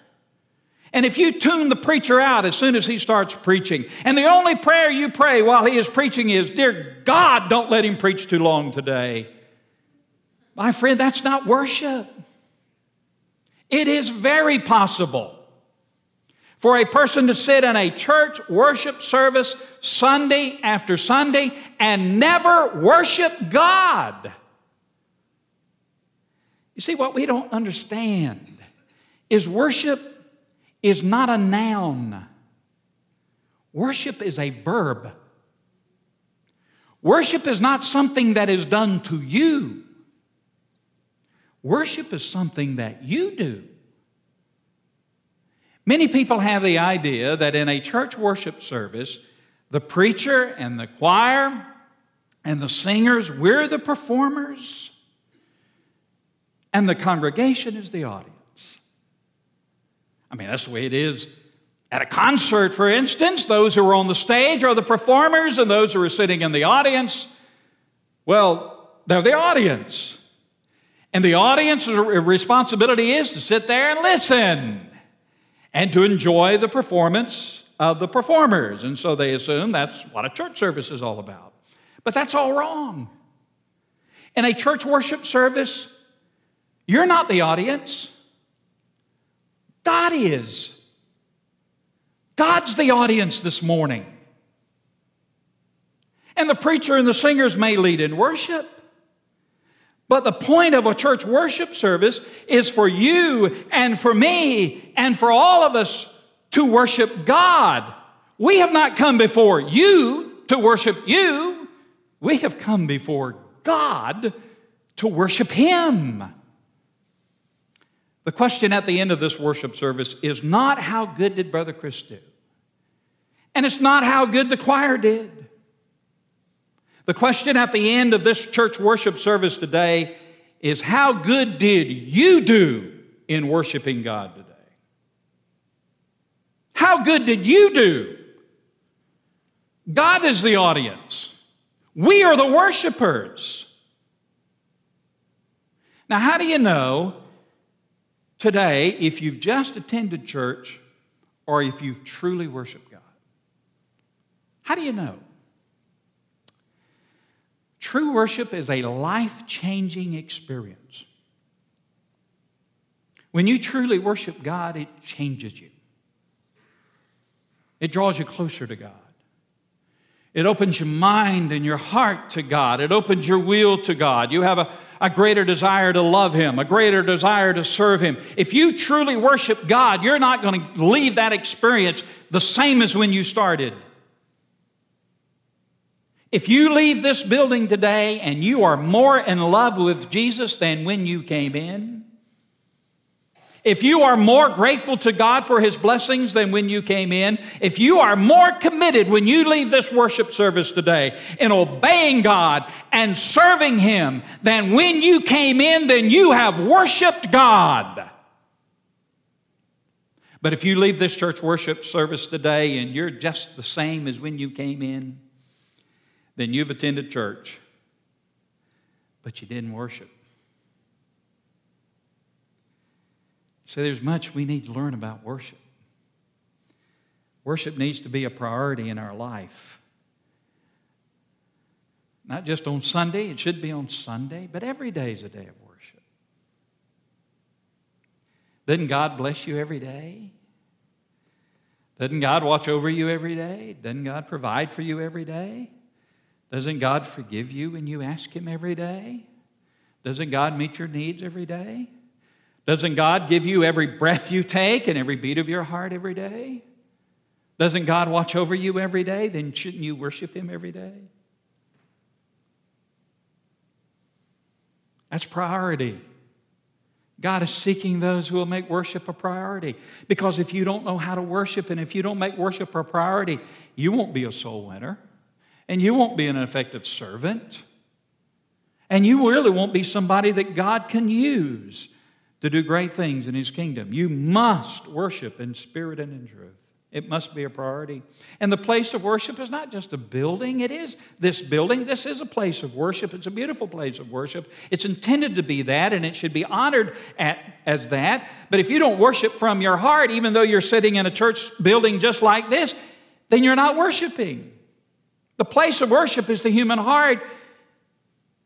And 0.92 1.06
if 1.06 1.18
you 1.18 1.38
tune 1.38 1.68
the 1.68 1.76
preacher 1.76 2.20
out 2.20 2.44
as 2.44 2.56
soon 2.56 2.74
as 2.74 2.84
he 2.84 2.98
starts 2.98 3.34
preaching, 3.34 3.84
and 4.04 4.18
the 4.18 4.24
only 4.24 4.56
prayer 4.56 4.90
you 4.90 5.10
pray 5.10 5.40
while 5.40 5.64
he 5.64 5.76
is 5.76 5.88
preaching 5.88 6.30
is, 6.30 6.50
Dear 6.50 6.96
God, 7.04 7.48
don't 7.48 7.70
let 7.70 7.84
him 7.84 7.96
preach 7.96 8.26
too 8.26 8.40
long 8.40 8.72
today. 8.72 9.28
My 10.56 10.72
friend, 10.72 10.98
that's 10.98 11.22
not 11.22 11.46
worship. 11.46 12.06
It 13.70 13.86
is 13.86 14.08
very 14.08 14.58
possible 14.58 15.36
for 16.58 16.76
a 16.76 16.84
person 16.84 17.28
to 17.28 17.34
sit 17.34 17.62
in 17.62 17.76
a 17.76 17.88
church 17.88 18.46
worship 18.48 19.00
service 19.00 19.64
Sunday 19.80 20.58
after 20.62 20.96
Sunday 20.96 21.52
and 21.78 22.18
never 22.18 22.80
worship 22.80 23.32
God. 23.48 24.32
You 26.80 26.82
see, 26.82 26.94
what 26.94 27.12
we 27.12 27.26
don't 27.26 27.52
understand 27.52 28.56
is 29.28 29.46
worship 29.46 30.00
is 30.82 31.02
not 31.02 31.28
a 31.28 31.36
noun, 31.36 32.26
worship 33.74 34.22
is 34.22 34.38
a 34.38 34.48
verb. 34.48 35.12
Worship 37.02 37.46
is 37.46 37.60
not 37.60 37.84
something 37.84 38.32
that 38.32 38.48
is 38.48 38.64
done 38.64 39.02
to 39.02 39.16
you. 39.16 39.84
Worship 41.62 42.14
is 42.14 42.26
something 42.26 42.76
that 42.76 43.04
you 43.04 43.36
do. 43.36 43.64
Many 45.84 46.08
people 46.08 46.38
have 46.38 46.62
the 46.62 46.78
idea 46.78 47.36
that 47.36 47.54
in 47.54 47.68
a 47.68 47.78
church 47.78 48.16
worship 48.16 48.62
service, 48.62 49.26
the 49.70 49.82
preacher 49.82 50.44
and 50.56 50.80
the 50.80 50.86
choir 50.86 51.62
and 52.42 52.58
the 52.58 52.70
singers, 52.70 53.30
we're 53.30 53.68
the 53.68 53.78
performers 53.78 54.96
and 56.72 56.88
the 56.88 56.94
congregation 56.94 57.76
is 57.76 57.90
the 57.90 58.04
audience. 58.04 58.80
I 60.30 60.36
mean, 60.36 60.48
that's 60.48 60.64
the 60.64 60.74
way 60.74 60.86
it 60.86 60.92
is 60.92 61.36
at 61.90 62.02
a 62.02 62.06
concert, 62.06 62.72
for 62.72 62.88
instance. 62.88 63.46
Those 63.46 63.74
who 63.74 63.88
are 63.88 63.94
on 63.94 64.06
the 64.06 64.14
stage 64.14 64.62
are 64.62 64.74
the 64.74 64.82
performers, 64.82 65.58
and 65.58 65.70
those 65.70 65.92
who 65.92 66.02
are 66.02 66.08
sitting 66.08 66.42
in 66.42 66.52
the 66.52 66.64
audience, 66.64 67.40
well, 68.26 68.90
they're 69.06 69.22
the 69.22 69.32
audience. 69.32 70.16
And 71.12 71.24
the 71.24 71.34
audience's 71.34 71.96
responsibility 71.96 73.12
is 73.12 73.32
to 73.32 73.40
sit 73.40 73.66
there 73.66 73.90
and 73.90 74.00
listen 74.00 74.88
and 75.72 75.92
to 75.92 76.04
enjoy 76.04 76.58
the 76.58 76.68
performance 76.68 77.68
of 77.80 77.98
the 77.98 78.06
performers. 78.06 78.84
And 78.84 78.96
so 78.96 79.16
they 79.16 79.34
assume 79.34 79.72
that's 79.72 80.04
what 80.12 80.24
a 80.24 80.28
church 80.28 80.58
service 80.58 80.90
is 80.90 81.02
all 81.02 81.18
about. 81.18 81.52
But 82.04 82.14
that's 82.14 82.34
all 82.34 82.52
wrong. 82.52 83.08
In 84.36 84.44
a 84.44 84.54
church 84.54 84.84
worship 84.84 85.26
service, 85.26 85.99
you're 86.90 87.06
not 87.06 87.28
the 87.28 87.42
audience, 87.42 88.20
God 89.84 90.12
is. 90.12 90.84
God's 92.34 92.74
the 92.74 92.90
audience 92.90 93.42
this 93.42 93.62
morning. 93.62 94.04
And 96.36 96.50
the 96.50 96.56
preacher 96.56 96.96
and 96.96 97.06
the 97.06 97.14
singers 97.14 97.56
may 97.56 97.76
lead 97.76 98.00
in 98.00 98.16
worship. 98.16 98.68
But 100.08 100.24
the 100.24 100.32
point 100.32 100.74
of 100.74 100.86
a 100.86 100.94
church 100.94 101.24
worship 101.24 101.76
service 101.76 102.28
is 102.48 102.68
for 102.68 102.88
you 102.88 103.54
and 103.70 103.96
for 103.96 104.12
me 104.12 104.92
and 104.96 105.16
for 105.16 105.30
all 105.30 105.62
of 105.62 105.76
us 105.76 106.26
to 106.50 106.68
worship 106.68 107.24
God. 107.24 107.84
We 108.36 108.58
have 108.58 108.72
not 108.72 108.96
come 108.96 109.16
before 109.16 109.60
you 109.60 110.38
to 110.48 110.58
worship 110.58 111.06
you. 111.06 111.68
We 112.18 112.38
have 112.38 112.58
come 112.58 112.88
before 112.88 113.36
God 113.62 114.32
to 114.96 115.06
worship 115.06 115.52
Him. 115.52 116.34
The 118.24 118.32
question 118.32 118.72
at 118.72 118.86
the 118.86 119.00
end 119.00 119.12
of 119.12 119.20
this 119.20 119.38
worship 119.38 119.76
service 119.76 120.20
is 120.22 120.42
not 120.42 120.78
how 120.78 121.06
good 121.06 121.36
did 121.36 121.50
Brother 121.50 121.72
Chris 121.72 122.02
do? 122.02 122.18
And 123.54 123.64
it's 123.64 123.80
not 123.80 124.04
how 124.04 124.26
good 124.26 124.50
the 124.50 124.56
choir 124.56 124.98
did. 124.98 125.48
The 127.06 127.14
question 127.14 127.56
at 127.56 127.72
the 127.72 127.90
end 127.92 128.14
of 128.14 128.22
this 128.22 128.50
church 128.50 128.78
worship 128.78 129.18
service 129.18 129.56
today 129.56 130.16
is 130.60 130.80
how 130.80 131.12
good 131.12 131.58
did 131.58 131.88
you 131.88 132.42
do 132.42 132.98
in 133.26 133.48
worshiping 133.48 134.02
God 134.02 134.34
today? 134.34 134.46
How 136.74 137.02
good 137.02 137.24
did 137.24 137.46
you 137.46 137.74
do? 137.74 138.18
God 139.92 140.24
is 140.24 140.42
the 140.42 140.56
audience. 140.56 141.42
We 141.94 142.22
are 142.22 142.36
the 142.36 142.46
worshipers. 142.46 143.74
Now, 146.08 146.18
how 146.18 146.38
do 146.38 146.44
you 146.44 146.58
know 146.58 147.14
today 148.40 148.88
if 148.88 149.22
you've 149.22 149.38
just 149.38 149.76
attended 149.76 150.26
church 150.26 150.80
or 151.46 151.62
if 151.62 151.80
you've 151.80 152.02
truly 152.02 152.48
worshiped 152.48 152.90
God? 152.90 153.00
How 154.62 154.74
do 154.74 154.80
you 154.80 154.92
know? 154.92 155.16
True 157.78 158.12
worship 158.12 158.52
is 158.52 158.68
a 158.68 158.82
life 158.82 159.46
changing 159.46 160.14
experience. 160.14 161.06
When 163.30 163.46
you 163.46 163.58
truly 163.58 163.98
worship 163.98 164.42
God, 164.42 164.76
it 164.76 164.88
changes 165.02 165.60
you, 165.60 165.70
it 167.78 167.92
draws 167.92 168.18
you 168.18 168.24
closer 168.24 168.66
to 168.66 168.76
God. 168.76 168.92
It 170.32 170.46
opens 170.46 170.78
your 170.78 170.88
mind 170.88 171.50
and 171.50 171.64
your 171.64 171.76
heart 171.76 172.30
to 172.30 172.42
God. 172.42 172.80
It 172.80 172.92
opens 172.92 173.26
your 173.26 173.40
will 173.40 173.78
to 173.78 173.96
God. 173.96 174.32
You 174.32 174.42
have 174.42 174.58
a, 174.58 174.70
a 175.00 175.08
greater 175.08 175.44
desire 175.44 175.92
to 175.92 176.02
love 176.02 176.34
Him, 176.34 176.58
a 176.58 176.64
greater 176.64 177.02
desire 177.02 177.54
to 177.54 177.64
serve 177.64 178.00
Him. 178.00 178.18
If 178.36 178.52
you 178.52 178.76
truly 178.76 179.16
worship 179.16 179.66
God, 179.66 180.04
you're 180.04 180.18
not 180.18 180.42
going 180.42 180.72
to 180.74 180.84
leave 180.84 181.14
that 181.14 181.32
experience 181.32 182.02
the 182.30 182.40
same 182.40 182.82
as 182.82 182.94
when 182.94 183.12
you 183.12 183.24
started. 183.24 183.72
If 186.30 186.48
you 186.48 186.74
leave 186.74 187.02
this 187.02 187.22
building 187.22 187.66
today 187.66 188.20
and 188.20 188.44
you 188.44 188.64
are 188.64 188.76
more 188.76 189.18
in 189.18 189.40
love 189.40 189.78
with 189.78 190.10
Jesus 190.10 190.58
than 190.58 190.84
when 190.84 191.06
you 191.06 191.22
came 191.22 191.56
in, 191.56 192.04
if 193.62 193.82
you 193.82 194.02
are 194.02 194.16
more 194.16 194.48
grateful 194.48 194.96
to 194.98 195.12
God 195.12 195.44
for 195.44 195.60
His 195.60 195.76
blessings 195.76 196.32
than 196.32 196.50
when 196.50 196.68
you 196.68 196.82
came 196.82 197.12
in, 197.12 197.38
if 197.60 197.78
you 197.78 198.00
are 198.00 198.16
more 198.16 198.52
committed 198.52 199.08
when 199.08 199.26
you 199.26 199.48
leave 199.48 199.70
this 199.70 199.92
worship 199.92 200.32
service 200.32 200.70
today 200.70 201.18
in 201.38 201.52
obeying 201.52 202.22
God 202.22 202.64
and 202.92 203.16
serving 203.16 203.78
Him 203.78 204.22
than 204.42 204.72
when 204.72 205.02
you 205.02 205.20
came 205.20 205.60
in, 205.60 205.86
then 205.86 206.08
you 206.08 206.32
have 206.32 206.58
worshiped 206.58 207.30
God. 207.30 208.10
But 210.42 210.54
if 210.54 210.64
you 210.64 210.78
leave 210.78 210.98
this 210.98 211.14
church 211.14 211.42
worship 211.42 211.84
service 211.84 212.26
today 212.26 212.78
and 212.78 212.94
you're 212.94 213.10
just 213.10 213.56
the 213.56 213.62
same 213.62 214.08
as 214.08 214.18
when 214.18 214.38
you 214.38 214.50
came 214.50 214.80
in, 214.80 215.20
then 216.36 216.54
you've 216.54 216.70
attended 216.70 217.10
church, 217.10 217.60
but 219.22 219.42
you 219.42 219.48
didn't 219.48 219.72
worship. 219.72 220.08
So 223.70 223.84
there's 223.84 224.02
much 224.02 224.34
we 224.34 224.44
need 224.44 224.64
to 224.64 224.72
learn 224.72 224.94
about 224.94 225.22
worship. 225.22 225.60
Worship 227.44 227.78
needs 227.78 228.00
to 228.00 228.08
be 228.08 228.24
a 228.24 228.30
priority 228.30 228.88
in 228.88 228.98
our 228.98 229.14
life. 229.14 229.80
Not 232.26 232.44
just 232.44 232.66
on 232.66 232.80
Sunday, 232.80 233.30
it 233.30 233.38
should 233.38 233.62
be 233.62 233.70
on 233.70 233.88
Sunday, 233.88 234.48
but 234.50 234.64
every 234.64 234.90
day 234.90 235.12
is 235.12 235.22
a 235.22 235.28
day 235.28 235.46
of 235.46 235.54
worship. 235.68 236.02
Doesn't 238.66 238.88
God 238.88 239.16
bless 239.16 239.46
you 239.46 239.56
every 239.56 239.78
day? 239.78 240.32
Doesn't 241.96 242.18
God 242.18 242.42
watch 242.42 242.66
over 242.66 242.90
you 242.90 243.08
every 243.08 243.36
day? 243.36 243.76
Doesn't 243.80 244.02
God 244.02 244.26
provide 244.26 244.72
for 244.72 244.82
you 244.82 245.00
every 245.00 245.24
day? 245.24 245.70
Doesn't 246.50 246.80
God 246.80 247.06
forgive 247.06 247.52
you 247.52 247.70
when 247.70 247.86
you 247.86 248.02
ask 248.02 248.34
Him 248.34 248.48
every 248.48 248.74
day? 248.74 249.26
Doesn't 250.02 250.30
God 250.30 250.58
meet 250.58 250.80
your 250.80 250.88
needs 250.88 251.22
every 251.22 251.46
day? 251.46 251.88
Doesn't 252.70 252.94
God 252.94 253.28
give 253.28 253.44
you 253.44 253.64
every 253.64 253.88
breath 253.88 254.30
you 254.30 254.44
take 254.44 254.86
and 254.86 254.96
every 254.96 255.16
beat 255.16 255.38
of 255.38 255.48
your 255.48 255.64
heart 255.64 255.92
every 255.92 256.14
day? 256.14 256.62
Doesn't 257.58 257.84
God 257.84 258.08
watch 258.08 258.36
over 258.36 258.54
you 258.54 258.78
every 258.78 259.02
day? 259.02 259.26
Then 259.26 259.52
shouldn't 259.52 259.82
you 259.82 259.96
worship 259.96 260.36
Him 260.36 260.48
every 260.48 260.70
day? 260.70 260.92
That's 265.10 265.24
priority. 265.24 266.00
God 267.20 267.42
is 267.42 267.50
seeking 267.50 267.98
those 267.98 268.28
who 268.28 268.36
will 268.36 268.46
make 268.46 268.70
worship 268.70 269.08
a 269.08 269.12
priority. 269.12 269.74
Because 270.06 270.38
if 270.38 270.54
you 270.54 270.64
don't 270.64 270.84
know 270.84 270.96
how 270.96 271.16
to 271.16 271.22
worship 271.22 271.70
and 271.70 271.80
if 271.80 271.96
you 271.96 272.04
don't 272.04 272.20
make 272.20 272.36
worship 272.36 272.72
a 272.76 272.84
priority, 272.84 273.40
you 273.74 273.90
won't 273.90 274.14
be 274.14 274.22
a 274.22 274.30
soul 274.30 274.68
winner 274.68 274.96
and 275.68 275.82
you 275.82 275.92
won't 275.92 276.16
be 276.16 276.28
an 276.28 276.36
effective 276.36 276.86
servant. 276.86 277.64
And 278.88 279.04
you 279.04 279.28
really 279.28 279.50
won't 279.50 279.72
be 279.72 279.82
somebody 279.82 280.30
that 280.30 280.54
God 280.54 280.88
can 280.88 281.08
use 281.08 281.88
to 282.40 282.50
do 282.50 282.62
great 282.62 282.92
things 282.92 283.26
in 283.26 283.34
His 283.34 283.50
kingdom. 283.50 283.92
You 283.92 284.08
must 284.08 284.88
worship 284.88 285.40
in 285.40 285.54
spirit 285.54 286.00
and 286.00 286.12
in 286.12 286.26
truth. 286.26 286.54
It 286.92 287.08
must 287.08 287.36
be 287.36 287.44
a 287.44 287.50
priority. 287.50 288.02
And 288.40 288.50
the 288.50 288.56
place 288.56 288.94
of 288.94 289.04
worship 289.04 289.38
is 289.38 289.48
not 289.48 289.70
just 289.70 289.92
a 289.92 289.96
building, 289.96 290.60
it 290.60 290.72
is 290.72 290.96
this 291.20 291.40
building. 291.40 291.84
This 291.84 292.04
is 292.04 292.20
a 292.20 292.26
place 292.26 292.64
of 292.64 292.74
worship. 292.74 293.14
It's 293.14 293.28
a 293.28 293.30
beautiful 293.30 293.68
place 293.68 294.00
of 294.00 294.10
worship. 294.10 294.50
It's 294.72 294.84
intended 294.84 295.36
to 295.36 295.44
be 295.44 295.62
that, 295.62 295.92
and 295.92 296.04
it 296.04 296.16
should 296.16 296.32
be 296.32 296.44
honored 296.44 296.96
at, 297.16 297.38
as 297.64 297.88
that. 297.88 298.28
But 298.50 298.58
if 298.58 298.70
you 298.70 298.80
don't 298.80 298.98
worship 298.98 299.30
from 299.30 299.60
your 299.60 299.76
heart, 299.76 300.10
even 300.10 300.32
though 300.32 300.42
you're 300.42 300.60
sitting 300.60 300.96
in 300.96 301.06
a 301.06 301.12
church 301.12 301.50
building 301.62 302.00
just 302.00 302.22
like 302.22 302.50
this, 302.50 302.74
then 303.28 303.44
you're 303.44 303.56
not 303.56 303.76
worshiping. 303.76 304.52
The 305.36 305.44
place 305.44 305.80
of 305.80 305.90
worship 305.92 306.28
is 306.28 306.42
the 306.42 306.50
human 306.50 306.78
heart. 306.78 307.22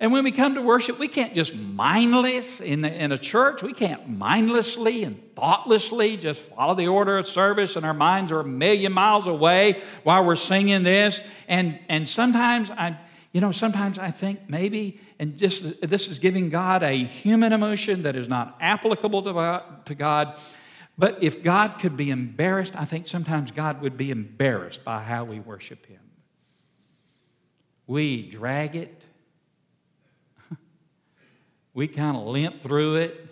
And 0.01 0.13
when 0.13 0.25
we 0.25 0.33
come 0.33 0.55
to 0.55 0.63
worship, 0.63 0.99
we 0.99 1.09
can't 1.09 1.35
just 1.35 1.55
mindless 1.57 2.61
in, 2.61 2.81
the, 2.81 2.93
in 2.93 3.13
a 3.13 3.19
church, 3.19 3.63
we 3.63 3.73
can't 3.73 4.09
mindlessly 4.09 5.05
and 5.05 5.21
thoughtlessly 5.35 6.17
just 6.17 6.43
follow 6.43 6.75
the 6.75 6.89
order 6.89 7.17
of 7.17 7.27
service 7.27 7.77
and 7.77 7.87
our 7.87 7.95
minds 7.95 8.33
are 8.33 8.41
a 8.41 8.45
million 8.45 8.93
miles 8.93 9.27
away 9.27 9.81
while 10.03 10.25
we're 10.25 10.37
singing 10.37 10.83
this. 10.83 11.21
And, 11.49 11.79
and 11.89 12.09
sometimes 12.09 12.71
I, 12.71 12.99
you 13.33 13.41
know, 13.41 13.53
sometimes 13.53 13.99
I 13.99 14.11
think 14.11 14.49
maybe, 14.49 15.01
and 15.19 15.37
just 15.37 15.81
this 15.81 16.09
is 16.09 16.19
giving 16.19 16.51
God 16.51 16.83
a 16.83 16.93
human 16.93 17.53
emotion 17.53 18.03
that 18.03 18.17
is 18.17 18.29
not 18.29 18.57
applicable 18.61 19.23
to, 19.23 19.63
to 19.87 19.95
God. 19.95 20.39
But 20.97 21.23
if 21.23 21.43
God 21.43 21.81
could 21.81 21.97
be 21.97 22.11
embarrassed, 22.11 22.77
I 22.77 22.85
think 22.85 23.09
sometimes 23.09 23.51
God 23.51 23.81
would 23.83 23.97
be 23.97 24.11
embarrassed 24.11 24.85
by 24.85 25.03
how 25.03 25.25
we 25.25 25.41
worship 25.41 25.87
Him. 25.87 26.01
We 27.89 28.23
drag 28.29 28.77
it, 28.77 29.03
we 31.75 31.89
kind 31.89 32.17
of 32.17 32.25
limp 32.25 32.63
through 32.63 32.97
it. 32.97 33.27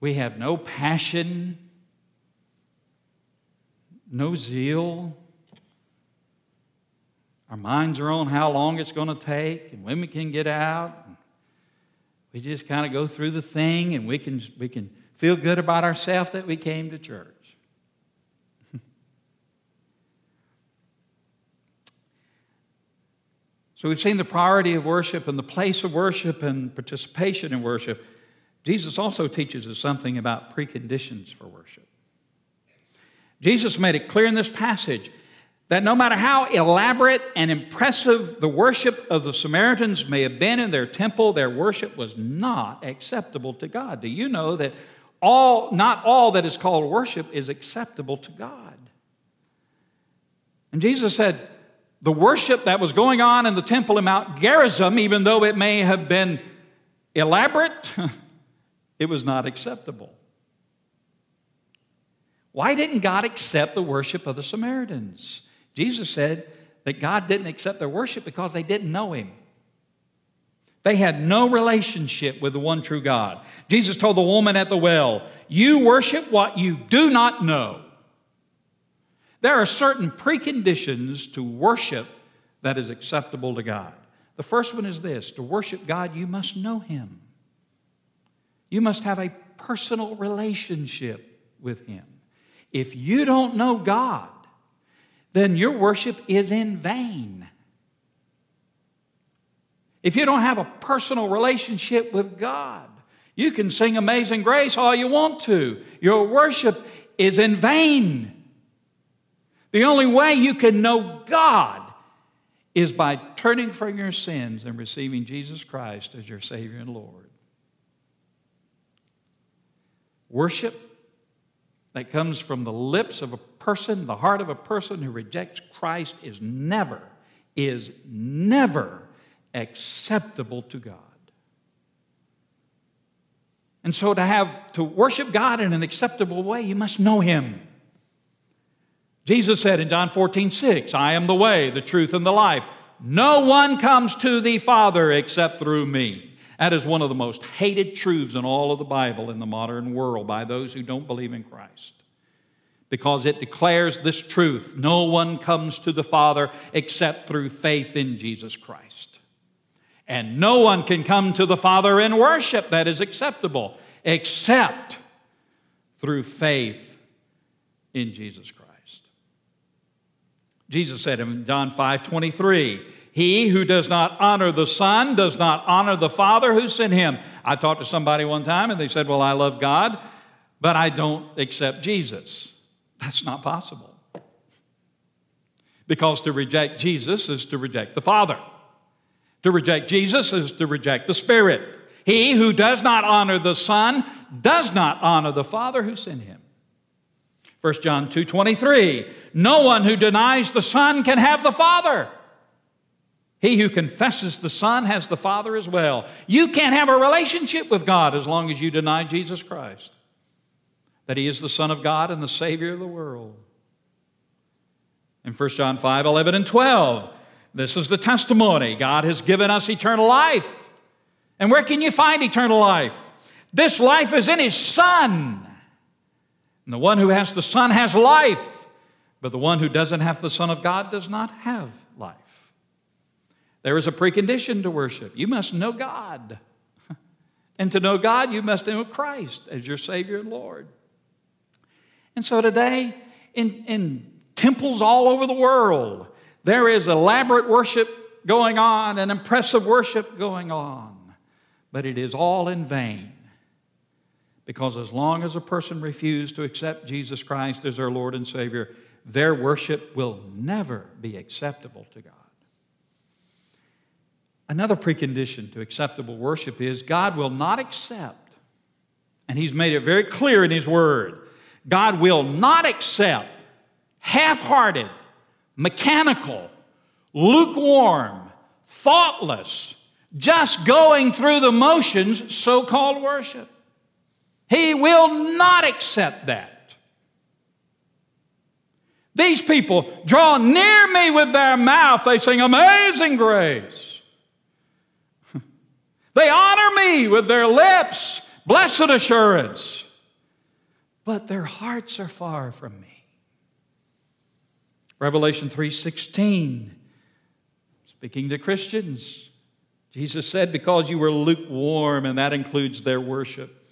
We 0.00 0.14
have 0.14 0.38
no 0.38 0.56
passion, 0.56 1.58
no 4.10 4.34
zeal. 4.34 5.16
Our 7.50 7.56
minds 7.56 8.00
are 8.00 8.10
on 8.10 8.26
how 8.26 8.50
long 8.50 8.78
it's 8.78 8.92
going 8.92 9.08
to 9.08 9.14
take 9.14 9.72
and 9.72 9.84
when 9.84 10.00
we 10.00 10.06
can 10.06 10.32
get 10.32 10.46
out. 10.46 11.06
We 12.32 12.40
just 12.40 12.66
kind 12.66 12.84
of 12.84 12.92
go 12.92 13.06
through 13.06 13.30
the 13.30 13.42
thing 13.42 13.94
and 13.94 14.06
we 14.06 14.18
can, 14.18 14.42
we 14.58 14.68
can 14.68 14.90
feel 15.14 15.36
good 15.36 15.58
about 15.58 15.84
ourselves 15.84 16.30
that 16.30 16.46
we 16.46 16.56
came 16.56 16.90
to 16.90 16.98
church. 16.98 17.35
So 23.76 23.90
we've 23.90 24.00
seen 24.00 24.16
the 24.16 24.24
priority 24.24 24.74
of 24.74 24.86
worship 24.86 25.28
and 25.28 25.38
the 25.38 25.42
place 25.42 25.84
of 25.84 25.92
worship 25.92 26.42
and 26.42 26.74
participation 26.74 27.52
in 27.52 27.62
worship. 27.62 28.02
Jesus 28.64 28.98
also 28.98 29.28
teaches 29.28 29.68
us 29.68 29.76
something 29.78 30.16
about 30.16 30.56
preconditions 30.56 31.32
for 31.32 31.46
worship. 31.46 31.86
Jesus 33.42 33.78
made 33.78 33.94
it 33.94 34.08
clear 34.08 34.24
in 34.24 34.34
this 34.34 34.48
passage 34.48 35.10
that 35.68 35.82
no 35.82 35.94
matter 35.94 36.16
how 36.16 36.46
elaborate 36.46 37.20
and 37.36 37.50
impressive 37.50 38.40
the 38.40 38.48
worship 38.48 39.06
of 39.10 39.24
the 39.24 39.32
Samaritans 39.32 40.08
may 40.08 40.22
have 40.22 40.38
been 40.38 40.58
in 40.58 40.70
their 40.70 40.86
temple, 40.86 41.34
their 41.34 41.50
worship 41.50 41.98
was 41.98 42.16
not 42.16 42.82
acceptable 42.82 43.52
to 43.54 43.68
God. 43.68 44.00
Do 44.00 44.08
you 44.08 44.30
know 44.30 44.56
that 44.56 44.72
all, 45.20 45.70
not 45.72 46.02
all 46.02 46.30
that 46.32 46.46
is 46.46 46.56
called 46.56 46.90
worship 46.90 47.26
is 47.30 47.50
acceptable 47.50 48.16
to 48.16 48.30
God? 48.30 48.78
And 50.72 50.80
Jesus 50.80 51.14
said, 51.14 51.46
the 52.02 52.12
worship 52.12 52.64
that 52.64 52.80
was 52.80 52.92
going 52.92 53.20
on 53.20 53.46
in 53.46 53.54
the 53.54 53.62
temple 53.62 53.98
in 53.98 54.04
Mount 54.04 54.38
Gerizim, 54.38 54.98
even 54.98 55.24
though 55.24 55.44
it 55.44 55.56
may 55.56 55.80
have 55.80 56.08
been 56.08 56.40
elaborate, 57.14 57.92
it 58.98 59.08
was 59.08 59.24
not 59.24 59.46
acceptable. 59.46 60.12
Why 62.52 62.74
didn't 62.74 63.00
God 63.00 63.24
accept 63.24 63.74
the 63.74 63.82
worship 63.82 64.26
of 64.26 64.36
the 64.36 64.42
Samaritans? 64.42 65.46
Jesus 65.74 66.08
said 66.08 66.46
that 66.84 67.00
God 67.00 67.26
didn't 67.26 67.48
accept 67.48 67.78
their 67.78 67.88
worship 67.88 68.24
because 68.24 68.52
they 68.52 68.62
didn't 68.62 68.90
know 68.90 69.12
Him. 69.12 69.30
They 70.82 70.96
had 70.96 71.20
no 71.20 71.50
relationship 71.50 72.40
with 72.40 72.52
the 72.52 72.60
one 72.60 72.80
true 72.80 73.00
God. 73.00 73.44
Jesus 73.68 73.96
told 73.96 74.16
the 74.16 74.22
woman 74.22 74.54
at 74.54 74.68
the 74.68 74.76
well, 74.76 75.28
You 75.48 75.80
worship 75.80 76.30
what 76.30 76.56
you 76.58 76.76
do 76.76 77.10
not 77.10 77.44
know. 77.44 77.82
There 79.46 79.60
are 79.60 79.64
certain 79.64 80.10
preconditions 80.10 81.32
to 81.34 81.42
worship 81.44 82.08
that 82.62 82.78
is 82.78 82.90
acceptable 82.90 83.54
to 83.54 83.62
God. 83.62 83.92
The 84.34 84.42
first 84.42 84.74
one 84.74 84.84
is 84.84 85.00
this 85.00 85.30
to 85.30 85.42
worship 85.44 85.86
God, 85.86 86.16
you 86.16 86.26
must 86.26 86.56
know 86.56 86.80
Him. 86.80 87.20
You 88.70 88.80
must 88.80 89.04
have 89.04 89.20
a 89.20 89.30
personal 89.56 90.16
relationship 90.16 91.38
with 91.60 91.86
Him. 91.86 92.02
If 92.72 92.96
you 92.96 93.24
don't 93.24 93.54
know 93.54 93.78
God, 93.78 94.28
then 95.32 95.56
your 95.56 95.78
worship 95.78 96.20
is 96.26 96.50
in 96.50 96.78
vain. 96.78 97.46
If 100.02 100.16
you 100.16 100.26
don't 100.26 100.40
have 100.40 100.58
a 100.58 100.64
personal 100.80 101.28
relationship 101.28 102.12
with 102.12 102.36
God, 102.36 102.88
you 103.36 103.52
can 103.52 103.70
sing 103.70 103.96
Amazing 103.96 104.42
Grace 104.42 104.76
all 104.76 104.92
you 104.92 105.06
want 105.06 105.38
to. 105.42 105.84
Your 106.00 106.26
worship 106.26 106.84
is 107.16 107.38
in 107.38 107.54
vain. 107.54 108.35
The 109.76 109.84
only 109.84 110.06
way 110.06 110.32
you 110.32 110.54
can 110.54 110.80
know 110.80 111.20
God 111.26 111.82
is 112.74 112.92
by 112.92 113.16
turning 113.36 113.72
from 113.72 113.98
your 113.98 114.10
sins 114.10 114.64
and 114.64 114.78
receiving 114.78 115.26
Jesus 115.26 115.64
Christ 115.64 116.14
as 116.14 116.26
your 116.26 116.40
Savior 116.40 116.78
and 116.78 116.88
Lord. 116.88 117.28
Worship 120.30 120.74
that 121.92 122.08
comes 122.08 122.40
from 122.40 122.64
the 122.64 122.72
lips 122.72 123.20
of 123.20 123.34
a 123.34 123.36
person, 123.36 124.06
the 124.06 124.16
heart 124.16 124.40
of 124.40 124.48
a 124.48 124.54
person 124.54 125.02
who 125.02 125.10
rejects 125.10 125.60
Christ, 125.60 126.24
is 126.24 126.40
never, 126.40 127.02
is 127.54 127.90
never 128.06 129.02
acceptable 129.52 130.62
to 130.62 130.78
God. 130.78 130.94
And 133.84 133.94
so 133.94 134.14
to 134.14 134.22
have 134.22 134.72
to 134.72 134.82
worship 134.82 135.32
God 135.32 135.60
in 135.60 135.74
an 135.74 135.82
acceptable 135.82 136.42
way, 136.42 136.62
you 136.62 136.74
must 136.74 136.98
know 136.98 137.20
Him. 137.20 137.60
Jesus 139.26 139.60
said 139.60 139.80
in 139.80 139.88
John 139.88 140.08
14, 140.08 140.52
6, 140.52 140.94
I 140.94 141.14
am 141.14 141.26
the 141.26 141.34
way, 141.34 141.68
the 141.70 141.80
truth, 141.80 142.14
and 142.14 142.24
the 142.24 142.32
life. 142.32 142.64
No 143.00 143.40
one 143.40 143.76
comes 143.76 144.14
to 144.16 144.40
the 144.40 144.58
Father 144.58 145.10
except 145.10 145.58
through 145.58 145.86
me. 145.86 146.30
That 146.60 146.72
is 146.72 146.86
one 146.86 147.02
of 147.02 147.08
the 147.08 147.16
most 147.16 147.44
hated 147.44 147.96
truths 147.96 148.36
in 148.36 148.44
all 148.44 148.70
of 148.70 148.78
the 148.78 148.84
Bible 148.84 149.30
in 149.30 149.40
the 149.40 149.46
modern 149.46 149.94
world 149.94 150.28
by 150.28 150.44
those 150.44 150.72
who 150.72 150.82
don't 150.82 151.08
believe 151.08 151.32
in 151.32 151.42
Christ. 151.42 151.92
Because 152.88 153.26
it 153.26 153.40
declares 153.40 153.98
this 153.98 154.26
truth 154.26 154.76
no 154.76 155.04
one 155.04 155.38
comes 155.38 155.80
to 155.80 155.92
the 155.92 156.04
Father 156.04 156.48
except 156.72 157.26
through 157.26 157.48
faith 157.48 157.96
in 157.96 158.18
Jesus 158.18 158.56
Christ. 158.56 159.18
And 160.06 160.38
no 160.38 160.60
one 160.60 160.84
can 160.84 161.02
come 161.02 161.32
to 161.32 161.46
the 161.46 161.56
Father 161.56 161.98
in 161.98 162.16
worship 162.16 162.68
that 162.68 162.86
is 162.86 163.00
acceptable 163.00 163.76
except 164.04 164.98
through 165.98 166.22
faith 166.22 166.96
in 167.92 168.14
Jesus 168.14 168.52
Christ. 168.52 168.65
Jesus 170.68 171.00
said 171.00 171.20
in 171.20 171.44
John 171.44 171.70
5 171.70 172.02
23, 172.02 172.86
He 173.12 173.48
who 173.48 173.64
does 173.64 173.88
not 173.88 174.20
honor 174.20 174.50
the 174.50 174.66
Son 174.66 175.14
does 175.14 175.38
not 175.38 175.64
honor 175.66 175.96
the 175.96 176.08
Father 176.08 176.52
who 176.52 176.66
sent 176.68 176.92
him. 176.92 177.18
I 177.44 177.56
talked 177.56 177.80
to 177.80 177.86
somebody 177.86 178.24
one 178.24 178.42
time 178.42 178.70
and 178.70 178.80
they 178.80 178.88
said, 178.88 179.06
Well, 179.06 179.22
I 179.22 179.32
love 179.32 179.60
God, 179.60 179.98
but 180.60 180.76
I 180.76 180.88
don't 180.88 181.26
accept 181.38 181.82
Jesus. 181.82 182.60
That's 183.00 183.24
not 183.24 183.42
possible. 183.42 183.94
Because 185.86 186.20
to 186.22 186.32
reject 186.32 186.80
Jesus 186.80 187.28
is 187.28 187.44
to 187.46 187.58
reject 187.58 187.94
the 187.94 188.00
Father. 188.00 188.38
To 189.44 189.52
reject 189.52 189.88
Jesus 189.88 190.32
is 190.32 190.52
to 190.52 190.66
reject 190.66 191.06
the 191.06 191.14
Spirit. 191.14 191.62
He 192.04 192.32
who 192.32 192.52
does 192.52 192.82
not 192.82 193.04
honor 193.04 193.38
the 193.38 193.54
Son 193.54 194.04
does 194.40 194.74
not 194.74 195.00
honor 195.02 195.30
the 195.30 195.44
Father 195.44 195.82
who 195.84 195.94
sent 195.94 196.22
him. 196.22 196.35
1 197.66 197.74
John 197.82 198.08
2 198.08 198.24
23. 198.24 199.10
No 199.34 199.62
one 199.62 199.82
who 199.82 199.96
denies 199.96 200.52
the 200.52 200.62
Son 200.62 201.02
can 201.02 201.18
have 201.18 201.42
the 201.42 201.50
Father. 201.50 202.08
He 203.40 203.58
who 203.58 203.68
confesses 203.68 204.38
the 204.38 204.48
Son 204.48 204.84
has 204.84 205.08
the 205.08 205.16
Father 205.16 205.56
as 205.56 205.68
well. 205.68 206.06
You 206.28 206.52
can't 206.52 206.76
have 206.76 206.88
a 206.88 206.96
relationship 206.96 207.68
with 207.68 207.84
God 207.84 208.14
as 208.14 208.24
long 208.24 208.52
as 208.52 208.60
you 208.60 208.70
deny 208.70 209.02
Jesus 209.02 209.42
Christ, 209.42 209.90
that 211.06 211.16
He 211.16 211.26
is 211.26 211.40
the 211.40 211.48
Son 211.48 211.72
of 211.72 211.82
God 211.82 212.12
and 212.12 212.22
the 212.22 212.28
Savior 212.28 212.72
of 212.72 212.78
the 212.78 212.86
world. 212.86 213.34
In 215.24 215.32
1 215.32 215.48
John 215.48 215.76
5 215.76 216.06
11 216.06 216.36
and 216.36 216.46
12, 216.46 217.10
this 217.52 217.76
is 217.76 217.88
the 217.88 217.98
testimony 217.98 218.76
God 218.76 219.02
has 219.02 219.22
given 219.22 219.50
us 219.50 219.68
eternal 219.68 220.06
life. 220.06 220.68
And 221.40 221.50
where 221.50 221.64
can 221.64 221.80
you 221.80 221.90
find 221.90 222.22
eternal 222.22 222.60
life? 222.60 222.96
This 223.52 223.80
life 223.80 224.12
is 224.12 224.28
in 224.28 224.38
His 224.38 224.54
Son. 224.54 225.42
And 226.66 226.72
the 226.72 226.78
one 226.78 226.98
who 226.98 227.08
has 227.08 227.32
the 227.32 227.42
Son 227.42 227.70
has 227.70 227.94
life, 227.94 228.66
but 229.20 229.32
the 229.32 229.38
one 229.38 229.60
who 229.60 229.68
doesn't 229.68 230.00
have 230.00 230.20
the 230.20 230.28
Son 230.28 230.50
of 230.50 230.62
God 230.62 230.90
does 230.90 231.08
not 231.08 231.30
have 231.30 231.70
life. 231.96 232.52
There 233.62 233.78
is 233.78 233.86
a 233.86 233.92
precondition 233.92 234.62
to 234.62 234.70
worship. 234.70 235.12
You 235.16 235.28
must 235.28 235.54
know 235.54 235.72
God. 235.72 236.38
And 237.58 237.72
to 237.72 237.80
know 237.80 237.96
God, 237.96 238.34
you 238.34 238.42
must 238.42 238.66
know 238.66 238.84
Christ 238.84 239.48
as 239.48 239.66
your 239.66 239.78
Savior 239.78 240.18
and 240.18 240.28
Lord. 240.28 240.68
And 242.14 242.22
so 242.22 242.42
today, 242.42 242.94
in, 243.32 243.64
in 243.66 244.12
temples 244.34 244.82
all 244.82 245.08
over 245.08 245.26
the 245.26 245.32
world, 245.32 246.06
there 246.44 246.68
is 246.68 246.86
elaborate 246.86 247.48
worship 247.48 247.88
going 248.26 248.58
on 248.58 248.98
and 248.98 249.10
impressive 249.10 249.66
worship 249.66 250.18
going 250.18 250.50
on, 250.50 251.14
but 251.72 251.86
it 251.86 251.96
is 251.96 252.14
all 252.14 252.48
in 252.50 252.66
vain. 252.66 253.15
Because 254.46 254.76
as 254.76 254.92
long 254.92 255.24
as 255.24 255.36
a 255.36 255.40
person 255.40 255.80
refuses 255.80 256.34
to 256.36 256.44
accept 256.44 256.86
Jesus 256.86 257.22
Christ 257.22 257.64
as 257.64 257.76
their 257.76 257.90
Lord 257.90 258.14
and 258.14 258.26
Savior, 258.26 258.74
their 259.04 259.34
worship 259.34 259.94
will 259.94 260.22
never 260.34 260.86
be 261.00 261.16
acceptable 261.16 261.86
to 261.92 262.00
God. 262.00 262.12
Another 264.48 264.76
precondition 264.76 265.52
to 265.52 265.60
acceptable 265.60 266.16
worship 266.16 266.60
is 266.60 266.82
God 266.82 267.16
will 267.16 267.30
not 267.30 267.58
accept, 267.58 268.32
and 269.28 269.36
He's 269.36 269.52
made 269.52 269.72
it 269.72 269.80
very 269.80 270.04
clear 270.04 270.44
in 270.44 270.50
His 270.50 270.66
Word 270.66 271.18
God 271.68 271.98
will 271.98 272.22
not 272.22 272.64
accept 272.64 273.28
half 273.98 274.40
hearted, 274.40 274.88
mechanical, 275.56 276.48
lukewarm, 277.12 278.30
thoughtless, 278.66 279.74
just 280.16 280.64
going 280.64 281.12
through 281.12 281.40
the 281.40 281.50
motions 281.50 282.32
so 282.32 282.62
called 282.62 283.02
worship. 283.02 283.48
He 284.48 284.74
will 284.74 285.36
not 285.36 285.64
accept 285.64 286.26
that. 286.26 286.74
These 289.14 289.42
people 289.42 290.02
draw 290.04 290.36
near 290.36 290.92
me 290.92 291.10
with 291.10 291.32
their 291.32 291.56
mouth. 291.56 292.04
They 292.04 292.18
sing 292.18 292.40
amazing 292.40 293.16
grace. 293.16 294.02
they 296.14 296.28
honor 296.28 296.70
me 296.76 297.08
with 297.08 297.26
their 297.26 297.46
lips, 297.46 298.30
blessed 298.44 298.90
assurance. 298.90 299.90
But 301.04 301.28
their 301.28 301.44
hearts 301.44 301.98
are 301.98 302.08
far 302.08 302.52
from 302.52 302.80
me. 302.80 303.06
Revelation 304.98 305.48
3:16 305.48 306.70
speaking 307.84 308.28
to 308.30 308.38
Christians 308.38 309.30
Jesus 309.90 310.28
said 310.28 310.52
because 310.52 310.90
you 310.90 310.98
were 310.98 311.10
lukewarm 311.10 312.04
and 312.06 312.18
that 312.18 312.32
includes 312.32 312.82
their 312.82 313.00
worship 313.00 313.65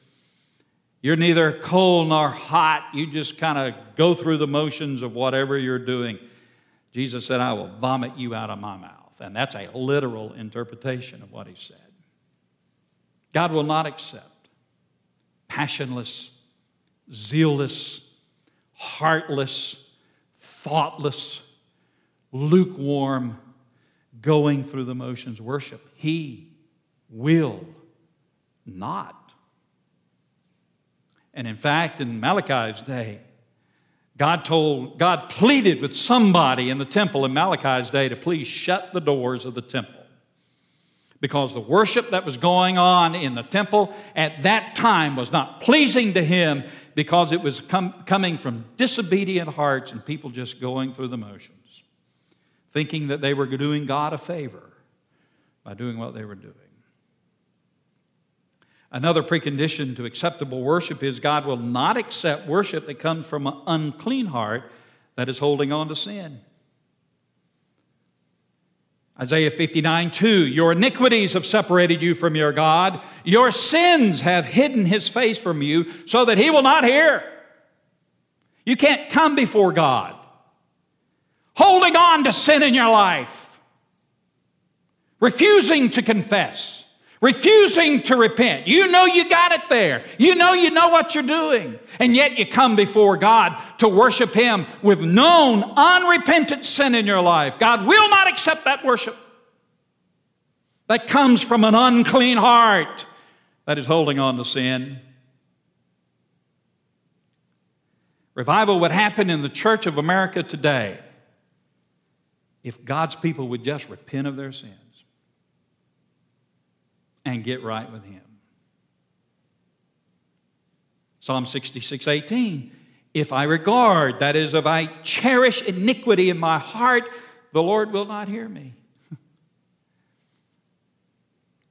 you're 1.04 1.16
neither 1.16 1.52
cold 1.52 2.08
nor 2.08 2.30
hot. 2.30 2.88
You 2.94 3.06
just 3.06 3.38
kind 3.38 3.58
of 3.58 3.74
go 3.94 4.14
through 4.14 4.38
the 4.38 4.46
motions 4.46 5.02
of 5.02 5.12
whatever 5.12 5.58
you're 5.58 5.78
doing. 5.78 6.18
Jesus 6.94 7.26
said, 7.26 7.42
I 7.42 7.52
will 7.52 7.66
vomit 7.66 8.16
you 8.16 8.34
out 8.34 8.48
of 8.48 8.58
my 8.58 8.78
mouth. 8.78 9.20
And 9.20 9.36
that's 9.36 9.54
a 9.54 9.68
literal 9.74 10.32
interpretation 10.32 11.22
of 11.22 11.30
what 11.30 11.46
he 11.46 11.56
said. 11.56 11.76
God 13.34 13.52
will 13.52 13.64
not 13.64 13.84
accept 13.84 14.48
passionless, 15.46 16.30
zealous, 17.12 18.10
heartless, 18.72 19.94
thoughtless, 20.38 21.46
lukewarm, 22.32 23.38
going 24.22 24.64
through 24.64 24.84
the 24.84 24.94
motions 24.94 25.38
worship. 25.38 25.86
He 25.96 26.48
will 27.10 27.62
not 28.64 29.23
and 31.34 31.46
in 31.46 31.56
fact, 31.56 32.00
in 32.00 32.20
Malachi's 32.20 32.80
day, 32.80 33.20
God 34.16 34.44
told, 34.44 34.98
God 34.98 35.28
pleaded 35.28 35.80
with 35.82 35.94
somebody 35.94 36.70
in 36.70 36.78
the 36.78 36.84
temple 36.84 37.24
in 37.24 37.34
Malachi's 37.34 37.90
day 37.90 38.08
to 38.08 38.16
please 38.16 38.46
shut 38.46 38.92
the 38.92 39.00
doors 39.00 39.44
of 39.44 39.54
the 39.54 39.62
temple. 39.62 40.00
because 41.20 41.54
the 41.54 41.60
worship 41.60 42.10
that 42.10 42.26
was 42.26 42.36
going 42.36 42.76
on 42.76 43.14
in 43.14 43.34
the 43.34 43.42
temple 43.42 43.94
at 44.14 44.42
that 44.42 44.76
time 44.76 45.16
was 45.16 45.32
not 45.32 45.62
pleasing 45.62 46.12
to 46.12 46.22
him 46.22 46.62
because 46.94 47.32
it 47.32 47.40
was 47.40 47.62
com- 47.62 47.94
coming 48.04 48.36
from 48.36 48.66
disobedient 48.76 49.48
hearts 49.48 49.90
and 49.90 50.04
people 50.04 50.28
just 50.28 50.60
going 50.60 50.92
through 50.92 51.08
the 51.08 51.16
motions, 51.16 51.82
thinking 52.72 53.08
that 53.08 53.22
they 53.22 53.32
were 53.32 53.46
doing 53.46 53.86
God 53.86 54.12
a 54.12 54.18
favor 54.18 54.70
by 55.62 55.72
doing 55.72 55.96
what 55.96 56.12
they 56.14 56.26
were 56.26 56.34
doing. 56.34 56.63
Another 58.94 59.24
precondition 59.24 59.96
to 59.96 60.04
acceptable 60.04 60.62
worship 60.62 61.02
is 61.02 61.18
God 61.18 61.46
will 61.46 61.56
not 61.56 61.96
accept 61.96 62.46
worship 62.46 62.86
that 62.86 63.00
comes 63.00 63.26
from 63.26 63.48
an 63.48 63.60
unclean 63.66 64.26
heart 64.26 64.70
that 65.16 65.28
is 65.28 65.38
holding 65.38 65.72
on 65.72 65.88
to 65.88 65.96
sin. 65.96 66.40
Isaiah 69.20 69.50
59, 69.50 70.12
2, 70.12 70.46
your 70.46 70.70
iniquities 70.70 71.32
have 71.32 71.44
separated 71.44 72.02
you 72.02 72.14
from 72.14 72.36
your 72.36 72.52
God. 72.52 73.00
Your 73.24 73.50
sins 73.50 74.20
have 74.20 74.44
hidden 74.44 74.86
his 74.86 75.08
face 75.08 75.40
from 75.40 75.60
you 75.60 75.86
so 76.06 76.24
that 76.26 76.38
he 76.38 76.50
will 76.50 76.62
not 76.62 76.84
hear. 76.84 77.24
You 78.64 78.76
can't 78.76 79.10
come 79.10 79.34
before 79.34 79.72
God 79.72 80.14
holding 81.56 81.96
on 81.96 82.22
to 82.24 82.32
sin 82.32 82.62
in 82.62 82.74
your 82.74 82.90
life, 82.90 83.60
refusing 85.18 85.90
to 85.90 86.02
confess 86.02 86.83
refusing 87.24 88.02
to 88.02 88.16
repent. 88.16 88.68
You 88.68 88.92
know 88.92 89.06
you 89.06 89.26
got 89.30 89.52
it 89.52 89.66
there. 89.70 90.04
You 90.18 90.34
know 90.34 90.52
you 90.52 90.70
know 90.70 90.90
what 90.90 91.14
you're 91.14 91.24
doing. 91.24 91.78
And 91.98 92.14
yet 92.14 92.38
you 92.38 92.44
come 92.44 92.76
before 92.76 93.16
God 93.16 93.56
to 93.78 93.88
worship 93.88 94.34
Him 94.34 94.66
with 94.82 95.00
known 95.00 95.62
unrepentant 95.74 96.66
sin 96.66 96.94
in 96.94 97.06
your 97.06 97.22
life. 97.22 97.58
God 97.58 97.86
will 97.86 98.10
not 98.10 98.28
accept 98.28 98.66
that 98.66 98.84
worship 98.84 99.16
that 100.88 101.08
comes 101.08 101.40
from 101.40 101.64
an 101.64 101.74
unclean 101.74 102.36
heart 102.36 103.06
that 103.64 103.78
is 103.78 103.86
holding 103.86 104.18
on 104.18 104.36
to 104.36 104.44
sin. 104.44 104.98
Revival 108.34 108.80
would 108.80 108.90
happen 108.90 109.30
in 109.30 109.40
the 109.40 109.48
Church 109.48 109.86
of 109.86 109.96
America 109.96 110.42
today 110.42 110.98
if 112.62 112.84
God's 112.84 113.16
people 113.16 113.48
would 113.48 113.64
just 113.64 113.88
repent 113.88 114.26
of 114.26 114.36
their 114.36 114.52
sins 114.52 114.83
and 117.24 117.42
get 117.42 117.62
right 117.62 117.90
with 117.90 118.04
Him. 118.04 118.20
Psalm 121.20 121.46
66 121.46 122.06
18. 122.06 122.70
If 123.14 123.32
I 123.32 123.44
regard, 123.44 124.18
that 124.18 124.36
is, 124.36 124.54
if 124.54 124.66
I 124.66 124.86
cherish 125.02 125.62
iniquity 125.62 126.30
in 126.30 126.38
my 126.38 126.58
heart, 126.58 127.04
the 127.52 127.62
Lord 127.62 127.92
will 127.92 128.04
not 128.04 128.28
hear 128.28 128.48
me. 128.48 128.74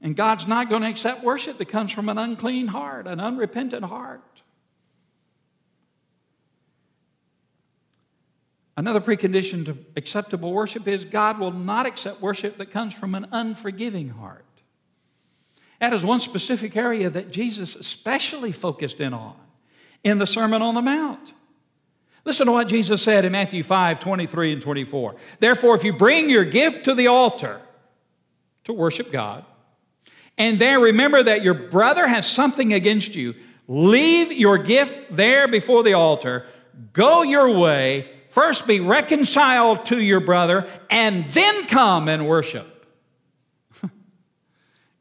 and 0.01 0.15
God's 0.15 0.47
not 0.47 0.69
going 0.69 0.81
to 0.81 0.87
accept 0.87 1.23
worship 1.23 1.57
that 1.57 1.65
comes 1.65 1.91
from 1.91 2.07
an 2.07 2.17
unclean 2.17 2.67
heart, 2.67 3.05
an 3.05 3.19
unrepentant 3.19 3.83
heart. 3.85 4.21
Another 8.75 9.01
precondition 9.01 9.65
to 9.65 9.77
acceptable 9.95 10.51
worship 10.51 10.87
is 10.87 11.05
God 11.05 11.37
will 11.37 11.51
not 11.51 11.85
accept 11.85 12.21
worship 12.21 12.57
that 12.57 12.71
comes 12.71 12.93
from 12.93 13.13
an 13.13 13.27
unforgiving 13.31 14.09
heart. 14.09 14.42
That 15.83 15.91
is 15.91 16.05
one 16.05 16.21
specific 16.21 16.77
area 16.77 17.09
that 17.09 17.29
Jesus 17.29 17.75
especially 17.75 18.53
focused 18.53 19.01
in 19.01 19.13
on 19.13 19.35
in 20.01 20.17
the 20.17 20.25
Sermon 20.25 20.61
on 20.61 20.75
the 20.75 20.81
Mount. 20.81 21.33
Listen 22.23 22.45
to 22.45 22.53
what 22.53 22.69
Jesus 22.69 23.01
said 23.01 23.25
in 23.25 23.33
Matthew 23.33 23.63
5 23.63 23.99
23 23.99 24.53
and 24.53 24.61
24. 24.61 25.15
Therefore, 25.39 25.75
if 25.75 25.83
you 25.83 25.91
bring 25.91 26.29
your 26.29 26.45
gift 26.45 26.85
to 26.85 26.95
the 26.95 27.07
altar 27.07 27.59
to 28.63 28.71
worship 28.71 29.11
God, 29.11 29.43
and 30.37 30.57
there 30.57 30.79
remember 30.79 31.21
that 31.21 31.43
your 31.43 31.53
brother 31.53 32.07
has 32.07 32.25
something 32.25 32.71
against 32.71 33.17
you, 33.17 33.35
leave 33.67 34.31
your 34.31 34.59
gift 34.59 34.97
there 35.11 35.49
before 35.49 35.83
the 35.83 35.95
altar, 35.95 36.45
go 36.93 37.23
your 37.23 37.49
way, 37.51 38.09
first 38.29 38.69
be 38.69 38.79
reconciled 38.79 39.85
to 39.87 40.01
your 40.01 40.21
brother, 40.21 40.65
and 40.89 41.25
then 41.33 41.67
come 41.67 42.07
and 42.07 42.25
worship. 42.25 42.72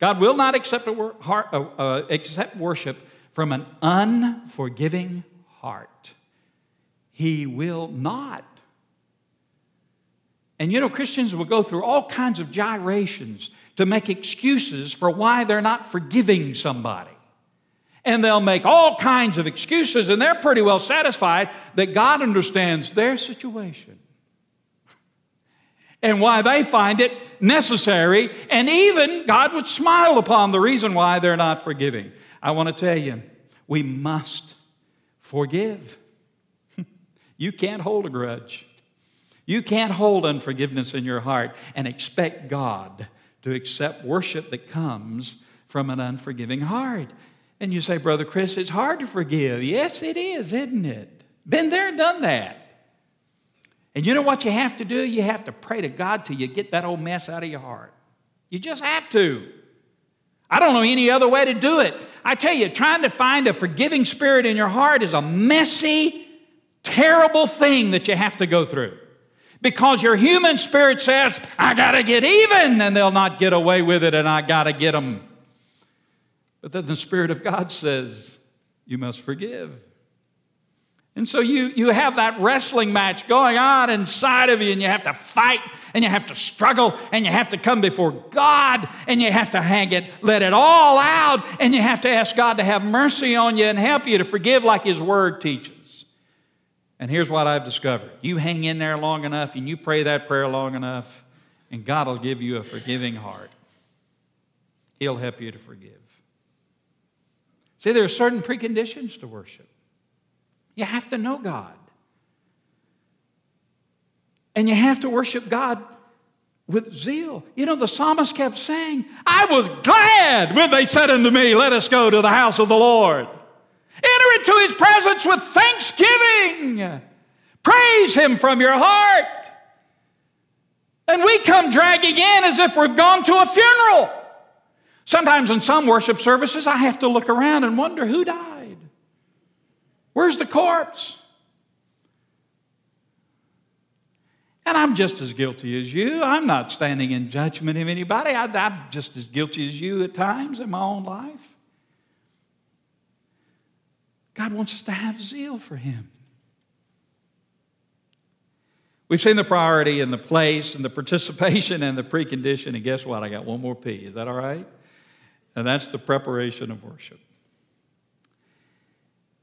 God 0.02 0.18
will 0.18 0.34
not 0.34 0.56
accept, 0.56 0.88
a 0.88 1.12
heart, 1.20 1.46
uh, 1.52 1.60
uh, 1.78 2.06
accept 2.10 2.56
worship 2.56 2.96
from 3.30 3.52
an 3.52 3.64
unforgiving 3.80 5.22
heart. 5.60 6.14
He 7.12 7.46
will 7.46 7.86
not. 7.86 8.44
And 10.58 10.72
you 10.72 10.80
know, 10.80 10.88
Christians 10.88 11.36
will 11.36 11.44
go 11.44 11.62
through 11.62 11.84
all 11.84 12.08
kinds 12.08 12.40
of 12.40 12.50
gyrations 12.50 13.50
to 13.76 13.86
make 13.86 14.08
excuses 14.10 14.92
for 14.92 15.08
why 15.08 15.44
they're 15.44 15.60
not 15.60 15.86
forgiving 15.86 16.52
somebody. 16.52 17.16
And 18.04 18.24
they'll 18.24 18.40
make 18.40 18.66
all 18.66 18.96
kinds 18.96 19.38
of 19.38 19.46
excuses, 19.46 20.08
and 20.08 20.20
they're 20.20 20.34
pretty 20.34 20.62
well 20.62 20.80
satisfied 20.80 21.50
that 21.76 21.94
God 21.94 22.22
understands 22.22 22.90
their 22.90 23.16
situation 23.16 24.00
and 26.02 26.20
why 26.20 26.42
they 26.42 26.62
find 26.62 27.00
it 27.00 27.12
necessary, 27.40 28.30
and 28.50 28.68
even 28.68 29.26
God 29.26 29.52
would 29.52 29.66
smile 29.66 30.18
upon 30.18 30.52
the 30.52 30.60
reason 30.60 30.94
why 30.94 31.18
they're 31.18 31.36
not 31.36 31.62
forgiving. 31.62 32.12
I 32.42 32.52
want 32.52 32.68
to 32.68 32.74
tell 32.74 32.96
you, 32.96 33.22
we 33.66 33.82
must 33.82 34.54
forgive. 35.20 35.96
you 37.36 37.52
can't 37.52 37.82
hold 37.82 38.06
a 38.06 38.10
grudge. 38.10 38.66
You 39.46 39.62
can't 39.62 39.92
hold 39.92 40.24
unforgiveness 40.24 40.94
in 40.94 41.04
your 41.04 41.20
heart 41.20 41.56
and 41.74 41.88
expect 41.88 42.48
God 42.48 43.08
to 43.42 43.52
accept 43.52 44.04
worship 44.04 44.50
that 44.50 44.68
comes 44.68 45.42
from 45.66 45.90
an 45.90 46.00
unforgiving 46.00 46.60
heart. 46.60 47.08
And 47.58 47.72
you 47.72 47.80
say, 47.80 47.96
Brother 47.96 48.24
Chris, 48.24 48.56
it's 48.56 48.70
hard 48.70 49.00
to 49.00 49.06
forgive. 49.06 49.62
Yes, 49.62 50.02
it 50.02 50.16
is, 50.16 50.52
isn't 50.52 50.84
it? 50.84 51.22
Been 51.48 51.70
there 51.70 51.96
done 51.96 52.22
that. 52.22 52.61
And 53.94 54.06
you 54.06 54.14
know 54.14 54.22
what 54.22 54.44
you 54.44 54.50
have 54.50 54.76
to 54.78 54.84
do? 54.84 55.02
You 55.02 55.22
have 55.22 55.44
to 55.44 55.52
pray 55.52 55.80
to 55.82 55.88
God 55.88 56.24
till 56.24 56.36
you 56.36 56.46
get 56.46 56.70
that 56.70 56.84
old 56.84 57.00
mess 57.00 57.28
out 57.28 57.42
of 57.42 57.50
your 57.50 57.60
heart. 57.60 57.92
You 58.48 58.58
just 58.58 58.84
have 58.84 59.08
to. 59.10 59.50
I 60.48 60.58
don't 60.58 60.74
know 60.74 60.82
any 60.82 61.10
other 61.10 61.28
way 61.28 61.46
to 61.46 61.54
do 61.54 61.80
it. 61.80 61.94
I 62.24 62.34
tell 62.34 62.52
you, 62.52 62.68
trying 62.68 63.02
to 63.02 63.10
find 63.10 63.46
a 63.48 63.52
forgiving 63.52 64.04
spirit 64.04 64.44
in 64.46 64.56
your 64.56 64.68
heart 64.68 65.02
is 65.02 65.12
a 65.12 65.22
messy, 65.22 66.26
terrible 66.82 67.46
thing 67.46 67.92
that 67.92 68.08
you 68.08 68.14
have 68.14 68.36
to 68.36 68.46
go 68.46 68.64
through. 68.64 68.98
Because 69.62 70.02
your 70.02 70.16
human 70.16 70.58
spirit 70.58 71.00
says, 71.00 71.40
I 71.58 71.74
got 71.74 71.92
to 71.92 72.02
get 72.02 72.24
even, 72.24 72.80
and 72.80 72.96
they'll 72.96 73.10
not 73.10 73.38
get 73.38 73.52
away 73.52 73.80
with 73.80 74.02
it, 74.04 74.12
and 74.14 74.28
I 74.28 74.42
got 74.42 74.64
to 74.64 74.72
get 74.72 74.92
them. 74.92 75.26
But 76.60 76.72
then 76.72 76.86
the 76.86 76.96
Spirit 76.96 77.30
of 77.30 77.42
God 77.42 77.70
says, 77.72 78.38
You 78.86 78.98
must 78.98 79.20
forgive. 79.20 79.86
And 81.14 81.28
so 81.28 81.40
you, 81.40 81.66
you 81.66 81.90
have 81.90 82.16
that 82.16 82.40
wrestling 82.40 82.92
match 82.92 83.28
going 83.28 83.58
on 83.58 83.90
inside 83.90 84.48
of 84.48 84.62
you, 84.62 84.72
and 84.72 84.80
you 84.80 84.88
have 84.88 85.02
to 85.02 85.12
fight, 85.12 85.60
and 85.92 86.02
you 86.02 86.08
have 86.08 86.26
to 86.26 86.34
struggle, 86.34 86.94
and 87.12 87.26
you 87.26 87.30
have 87.30 87.50
to 87.50 87.58
come 87.58 87.82
before 87.82 88.12
God, 88.12 88.88
and 89.06 89.20
you 89.20 89.30
have 89.30 89.50
to 89.50 89.60
hang 89.60 89.92
it, 89.92 90.04
let 90.22 90.40
it 90.40 90.54
all 90.54 90.98
out, 90.98 91.44
and 91.60 91.74
you 91.74 91.82
have 91.82 92.00
to 92.02 92.08
ask 92.08 92.34
God 92.34 92.56
to 92.56 92.64
have 92.64 92.82
mercy 92.82 93.36
on 93.36 93.58
you 93.58 93.66
and 93.66 93.78
help 93.78 94.06
you 94.06 94.18
to 94.18 94.24
forgive 94.24 94.64
like 94.64 94.84
His 94.84 95.02
Word 95.02 95.42
teaches. 95.42 96.06
And 96.98 97.10
here's 97.10 97.28
what 97.28 97.46
I've 97.46 97.64
discovered 97.64 98.10
you 98.22 98.38
hang 98.38 98.64
in 98.64 98.78
there 98.78 98.96
long 98.96 99.24
enough, 99.24 99.54
and 99.54 99.68
you 99.68 99.76
pray 99.76 100.04
that 100.04 100.26
prayer 100.26 100.48
long 100.48 100.74
enough, 100.74 101.24
and 101.70 101.84
God 101.84 102.06
will 102.06 102.18
give 102.18 102.40
you 102.40 102.56
a 102.56 102.62
forgiving 102.62 103.16
heart. 103.16 103.50
He'll 104.98 105.16
help 105.16 105.42
you 105.42 105.52
to 105.52 105.58
forgive. 105.58 105.90
See, 107.78 107.92
there 107.92 108.04
are 108.04 108.08
certain 108.08 108.40
preconditions 108.40 109.20
to 109.20 109.26
worship. 109.26 109.68
You 110.74 110.84
have 110.84 111.08
to 111.10 111.18
know 111.18 111.38
God. 111.38 111.74
And 114.54 114.68
you 114.68 114.74
have 114.74 115.00
to 115.00 115.10
worship 115.10 115.48
God 115.48 115.82
with 116.66 116.92
zeal. 116.92 117.44
You 117.54 117.66
know, 117.66 117.76
the 117.76 117.88
psalmist 117.88 118.34
kept 118.34 118.58
saying, 118.58 119.04
I 119.26 119.46
was 119.50 119.68
glad 119.68 120.54
when 120.54 120.70
they 120.70 120.84
said 120.84 121.10
unto 121.10 121.30
me, 121.30 121.54
Let 121.54 121.72
us 121.72 121.88
go 121.88 122.10
to 122.10 122.22
the 122.22 122.28
house 122.28 122.58
of 122.58 122.68
the 122.68 122.76
Lord. 122.76 123.26
Enter 124.04 124.34
into 124.38 124.58
his 124.62 124.72
presence 124.72 125.24
with 125.24 125.40
thanksgiving. 125.42 127.00
Praise 127.62 128.14
him 128.14 128.36
from 128.36 128.60
your 128.60 128.72
heart. 128.72 129.50
And 131.06 131.22
we 131.22 131.38
come 131.40 131.70
dragging 131.70 132.16
in 132.16 132.44
as 132.44 132.58
if 132.58 132.76
we've 132.76 132.96
gone 132.96 133.22
to 133.24 133.34
a 133.34 133.46
funeral. 133.46 134.10
Sometimes 135.04 135.50
in 135.50 135.60
some 135.60 135.86
worship 135.86 136.18
services, 136.18 136.66
I 136.66 136.76
have 136.76 137.00
to 137.00 137.08
look 137.08 137.28
around 137.28 137.64
and 137.64 137.76
wonder 137.76 138.06
who 138.06 138.24
died. 138.24 138.51
Where's 140.12 140.36
the 140.36 140.46
corpse? 140.46 141.24
And 144.64 144.76
I'm 144.76 144.94
just 144.94 145.20
as 145.20 145.32
guilty 145.32 145.80
as 145.80 145.92
you. 145.92 146.22
I'm 146.22 146.46
not 146.46 146.70
standing 146.70 147.10
in 147.10 147.30
judgment 147.30 147.78
of 147.78 147.88
anybody. 147.88 148.30
I, 148.30 148.44
am 148.44 148.78
just 148.90 149.16
as 149.16 149.24
guilty 149.24 149.66
as 149.66 149.80
you 149.80 150.02
at 150.04 150.14
times 150.14 150.60
in 150.60 150.70
my 150.70 150.80
own 150.80 151.04
life. 151.04 151.48
God 154.34 154.52
wants 154.52 154.74
us 154.74 154.82
to 154.82 154.92
have 154.92 155.20
zeal 155.20 155.58
for 155.58 155.76
Him. 155.76 156.10
We've 159.08 159.20
seen 159.20 159.36
the 159.36 159.44
priority 159.44 160.00
and 160.00 160.10
the 160.10 160.18
place 160.18 160.74
and 160.74 160.84
the 160.84 160.90
participation 160.90 161.82
and 161.82 161.98
the 161.98 162.02
precondition. 162.02 162.74
And 162.74 162.82
guess 162.82 163.04
what? 163.04 163.22
I 163.22 163.28
got 163.28 163.44
one 163.44 163.60
more 163.60 163.74
P. 163.74 163.96
Is 163.96 164.14
that 164.14 164.26
all 164.26 164.34
right? 164.34 164.66
And 165.54 165.66
that's 165.66 165.88
the 165.88 165.98
preparation 165.98 166.70
of 166.70 166.82
worship. 166.82 167.20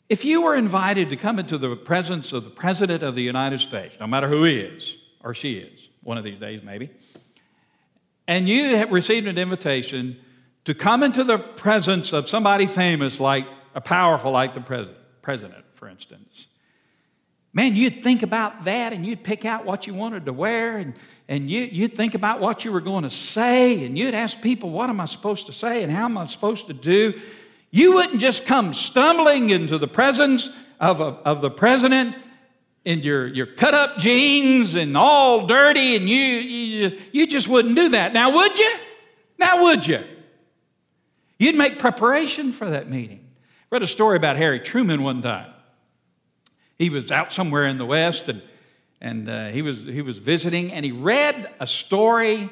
If 0.09 0.25
you 0.25 0.41
were 0.41 0.55
invited 0.55 1.11
to 1.11 1.15
come 1.15 1.37
into 1.37 1.59
the 1.59 1.75
presence 1.75 2.33
of 2.33 2.43
the 2.43 2.49
President 2.49 3.03
of 3.03 3.13
the 3.13 3.21
United 3.21 3.59
States, 3.59 3.97
no 3.99 4.07
matter 4.07 4.27
who 4.27 4.43
he 4.43 4.59
is 4.59 4.95
or 5.23 5.35
she 5.35 5.59
is, 5.59 5.87
one 6.01 6.17
of 6.17 6.23
these 6.23 6.39
days 6.39 6.63
maybe, 6.63 6.89
and 8.27 8.49
you 8.49 8.75
have 8.75 8.91
received 8.91 9.27
an 9.27 9.37
invitation 9.37 10.19
to 10.65 10.73
come 10.73 11.03
into 11.03 11.23
the 11.23 11.37
presence 11.37 12.11
of 12.11 12.27
somebody 12.27 12.65
famous, 12.65 13.19
like 13.19 13.47
a 13.75 13.81
powerful, 13.81 14.31
like 14.31 14.55
the 14.55 14.61
president, 14.61 14.97
president, 15.21 15.63
for 15.73 15.87
instance, 15.87 16.47
man, 17.53 17.75
you'd 17.75 18.03
think 18.03 18.23
about 18.23 18.65
that 18.65 18.93
and 18.93 19.05
you'd 19.05 19.23
pick 19.23 19.45
out 19.45 19.63
what 19.63 19.85
you 19.85 19.93
wanted 19.93 20.25
to 20.25 20.33
wear 20.33 20.77
and, 20.77 20.95
and 21.27 21.51
you, 21.51 21.61
you'd 21.61 21.95
think 21.95 22.15
about 22.15 22.39
what 22.39 22.65
you 22.65 22.71
were 22.71 22.81
going 22.81 23.03
to 23.03 23.09
say 23.11 23.85
and 23.85 23.95
you'd 23.95 24.15
ask 24.15 24.41
people, 24.41 24.71
what 24.71 24.89
am 24.89 24.99
I 24.99 25.05
supposed 25.05 25.45
to 25.47 25.53
say 25.53 25.83
and 25.83 25.91
how 25.91 26.05
am 26.05 26.17
I 26.17 26.25
supposed 26.25 26.65
to 26.67 26.73
do? 26.73 27.13
You 27.71 27.95
wouldn't 27.95 28.19
just 28.19 28.45
come 28.45 28.73
stumbling 28.73 29.49
into 29.49 29.77
the 29.77 29.87
presence 29.87 30.57
of, 30.79 31.01
a, 31.01 31.03
of 31.03 31.41
the 31.41 31.51
president 31.51 32.15
in 32.85 32.99
your, 32.99 33.27
your 33.27 33.45
cut 33.45 33.73
up 33.73 33.97
jeans 33.97 34.75
and 34.75 34.97
all 34.97 35.45
dirty 35.45 35.95
and 35.95 36.09
you, 36.09 36.17
you, 36.17 36.89
just, 36.89 37.03
you 37.11 37.27
just 37.27 37.47
wouldn't 37.47 37.75
do 37.75 37.89
that. 37.89 38.13
Now, 38.13 38.33
would 38.33 38.57
you? 38.57 38.75
Now, 39.37 39.63
would 39.63 39.85
you? 39.85 39.99
You'd 41.37 41.55
make 41.55 41.79
preparation 41.79 42.51
for 42.51 42.69
that 42.69 42.89
meeting. 42.89 43.27
Read 43.69 43.83
a 43.83 43.87
story 43.87 44.17
about 44.17 44.37
Harry 44.37 44.59
Truman 44.59 45.03
one 45.03 45.21
time 45.21 45.53
he 46.79 46.89
was 46.89 47.11
out 47.11 47.31
somewhere 47.31 47.67
in 47.67 47.77
the 47.77 47.85
West 47.85 48.29
and, 48.29 48.41
and 49.01 49.29
uh, 49.29 49.47
he, 49.49 49.61
was, 49.61 49.79
he 49.79 50.01
was 50.01 50.17
visiting 50.17 50.71
and 50.71 50.85
he 50.85 50.93
read 50.93 51.53
a 51.59 51.67
story 51.67 52.49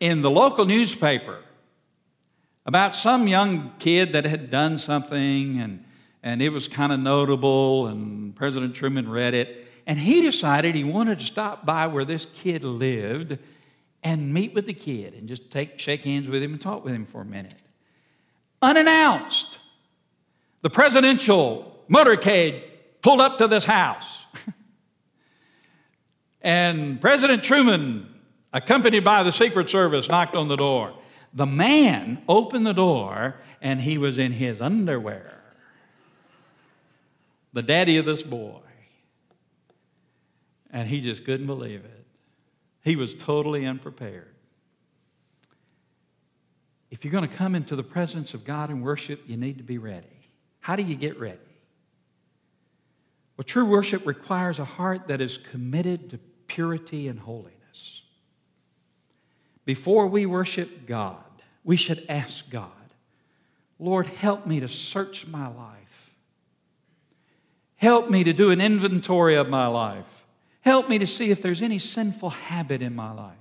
in 0.00 0.20
the 0.20 0.30
local 0.30 0.66
newspaper 0.66 1.38
about 2.66 2.94
some 2.94 3.28
young 3.28 3.72
kid 3.78 4.12
that 4.12 4.24
had 4.24 4.50
done 4.50 4.78
something 4.78 5.60
and, 5.60 5.84
and 6.22 6.40
it 6.40 6.50
was 6.50 6.68
kind 6.68 6.92
of 6.92 7.00
notable 7.00 7.86
and 7.86 8.34
President 8.34 8.74
Truman 8.74 9.08
read 9.08 9.34
it 9.34 9.66
and 9.86 9.98
he 9.98 10.22
decided 10.22 10.74
he 10.74 10.84
wanted 10.84 11.20
to 11.20 11.26
stop 11.26 11.66
by 11.66 11.86
where 11.86 12.04
this 12.04 12.26
kid 12.26 12.64
lived 12.64 13.38
and 14.02 14.32
meet 14.32 14.54
with 14.54 14.66
the 14.66 14.74
kid 14.74 15.14
and 15.14 15.28
just 15.28 15.50
take, 15.50 15.78
shake 15.78 16.02
hands 16.02 16.28
with 16.28 16.42
him 16.42 16.52
and 16.52 16.60
talk 16.60 16.84
with 16.84 16.94
him 16.94 17.04
for 17.04 17.22
a 17.22 17.24
minute. 17.24 17.54
Unannounced, 18.62 19.58
the 20.62 20.70
presidential 20.70 21.82
motorcade 21.90 22.62
pulled 23.02 23.20
up 23.20 23.38
to 23.38 23.46
this 23.46 23.64
house. 23.64 24.26
and 26.42 27.00
President 27.00 27.42
Truman, 27.42 28.08
accompanied 28.52 29.04
by 29.04 29.22
the 29.22 29.32
Secret 29.32 29.68
Service, 29.68 30.08
knocked 30.08 30.34
on 30.34 30.48
the 30.48 30.56
door. 30.56 30.94
The 31.34 31.46
man 31.46 32.22
opened 32.28 32.64
the 32.64 32.72
door 32.72 33.34
and 33.60 33.80
he 33.80 33.98
was 33.98 34.18
in 34.18 34.32
his 34.32 34.60
underwear. 34.60 35.42
The 37.52 37.62
daddy 37.62 37.96
of 37.98 38.04
this 38.04 38.22
boy. 38.22 38.60
And 40.70 40.88
he 40.88 41.00
just 41.00 41.24
couldn't 41.24 41.46
believe 41.46 41.84
it. 41.84 42.06
He 42.82 42.96
was 42.96 43.14
totally 43.14 43.66
unprepared. 43.66 44.34
If 46.90 47.04
you're 47.04 47.12
going 47.12 47.28
to 47.28 47.36
come 47.36 47.56
into 47.56 47.74
the 47.74 47.82
presence 47.82 48.34
of 48.34 48.44
God 48.44 48.70
and 48.70 48.82
worship, 48.82 49.22
you 49.26 49.36
need 49.36 49.58
to 49.58 49.64
be 49.64 49.78
ready. 49.78 50.06
How 50.60 50.76
do 50.76 50.82
you 50.82 50.94
get 50.94 51.18
ready? 51.18 51.38
Well, 53.36 53.44
true 53.44 53.64
worship 53.64 54.06
requires 54.06 54.60
a 54.60 54.64
heart 54.64 55.08
that 55.08 55.20
is 55.20 55.36
committed 55.36 56.10
to 56.10 56.18
purity 56.46 57.08
and 57.08 57.18
holiness. 57.18 58.02
Before 59.64 60.06
we 60.06 60.26
worship 60.26 60.86
God, 60.86 61.23
we 61.64 61.76
should 61.76 62.04
ask 62.08 62.50
God, 62.50 62.70
Lord, 63.78 64.06
help 64.06 64.46
me 64.46 64.60
to 64.60 64.68
search 64.68 65.26
my 65.26 65.48
life. 65.48 66.14
Help 67.76 68.08
me 68.08 68.24
to 68.24 68.32
do 68.32 68.50
an 68.50 68.60
inventory 68.60 69.34
of 69.34 69.48
my 69.48 69.66
life. 69.66 70.24
Help 70.60 70.88
me 70.88 70.98
to 70.98 71.06
see 71.06 71.30
if 71.30 71.42
there's 71.42 71.60
any 71.60 71.78
sinful 71.78 72.30
habit 72.30 72.80
in 72.80 72.94
my 72.94 73.12
life, 73.12 73.36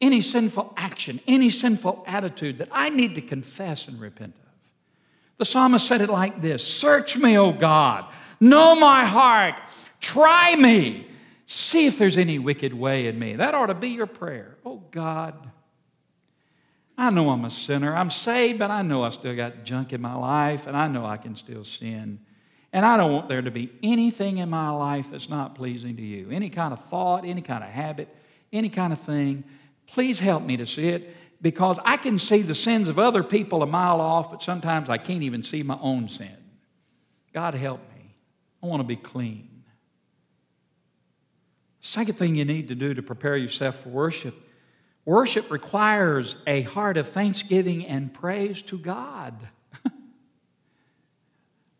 any 0.00 0.20
sinful 0.20 0.74
action, 0.76 1.20
any 1.26 1.48
sinful 1.48 2.04
attitude 2.06 2.58
that 2.58 2.68
I 2.72 2.90
need 2.90 3.14
to 3.14 3.22
confess 3.22 3.88
and 3.88 4.00
repent 4.00 4.34
of. 4.34 4.50
The 5.38 5.44
psalmist 5.44 5.86
said 5.86 6.00
it 6.00 6.10
like 6.10 6.42
this 6.42 6.66
Search 6.66 7.16
me, 7.16 7.38
O 7.38 7.52
God 7.52 8.12
Know 8.42 8.74
my 8.74 9.04
heart. 9.04 9.54
Try 10.00 10.56
me. 10.56 11.06
See 11.46 11.86
if 11.86 11.96
there's 11.96 12.18
any 12.18 12.40
wicked 12.40 12.74
way 12.74 13.06
in 13.06 13.16
me. 13.16 13.36
That 13.36 13.54
ought 13.54 13.66
to 13.66 13.74
be 13.74 13.90
your 13.90 14.08
prayer. 14.08 14.56
Oh, 14.66 14.82
God, 14.90 15.51
I 16.96 17.10
know 17.10 17.30
I'm 17.30 17.44
a 17.44 17.50
sinner. 17.50 17.94
I'm 17.94 18.10
saved, 18.10 18.58
but 18.58 18.70
I 18.70 18.82
know 18.82 19.02
I 19.02 19.10
still 19.10 19.34
got 19.34 19.64
junk 19.64 19.92
in 19.92 20.00
my 20.00 20.14
life, 20.14 20.66
and 20.66 20.76
I 20.76 20.88
know 20.88 21.04
I 21.06 21.16
can 21.16 21.36
still 21.36 21.64
sin. 21.64 22.20
And 22.72 22.86
I 22.86 22.96
don't 22.96 23.12
want 23.12 23.28
there 23.28 23.42
to 23.42 23.50
be 23.50 23.70
anything 23.82 24.38
in 24.38 24.48
my 24.48 24.70
life 24.70 25.10
that's 25.10 25.28
not 25.28 25.54
pleasing 25.54 25.96
to 25.96 26.02
you. 26.02 26.30
Any 26.30 26.48
kind 26.48 26.72
of 26.72 26.84
thought, 26.86 27.24
any 27.24 27.42
kind 27.42 27.62
of 27.62 27.70
habit, 27.70 28.08
any 28.52 28.68
kind 28.68 28.92
of 28.92 29.00
thing. 29.00 29.44
Please 29.86 30.18
help 30.18 30.42
me 30.42 30.56
to 30.56 30.66
see 30.66 30.88
it 30.88 31.14
because 31.42 31.78
I 31.84 31.96
can 31.96 32.18
see 32.18 32.42
the 32.42 32.54
sins 32.54 32.88
of 32.88 32.98
other 32.98 33.22
people 33.22 33.62
a 33.62 33.66
mile 33.66 34.00
off, 34.00 34.30
but 34.30 34.42
sometimes 34.42 34.88
I 34.88 34.96
can't 34.96 35.22
even 35.22 35.42
see 35.42 35.62
my 35.62 35.78
own 35.80 36.08
sin. 36.08 36.36
God 37.32 37.54
help 37.54 37.80
me. 37.94 38.14
I 38.62 38.66
want 38.66 38.80
to 38.80 38.86
be 38.86 38.96
clean. 38.96 39.64
Second 41.80 42.14
thing 42.16 42.36
you 42.36 42.44
need 42.44 42.68
to 42.68 42.76
do 42.76 42.94
to 42.94 43.02
prepare 43.02 43.36
yourself 43.36 43.80
for 43.80 43.88
worship 43.88 44.34
worship 45.04 45.50
requires 45.50 46.42
a 46.46 46.62
heart 46.62 46.96
of 46.96 47.08
thanksgiving 47.08 47.86
and 47.86 48.12
praise 48.12 48.62
to 48.62 48.78
God. 48.78 49.34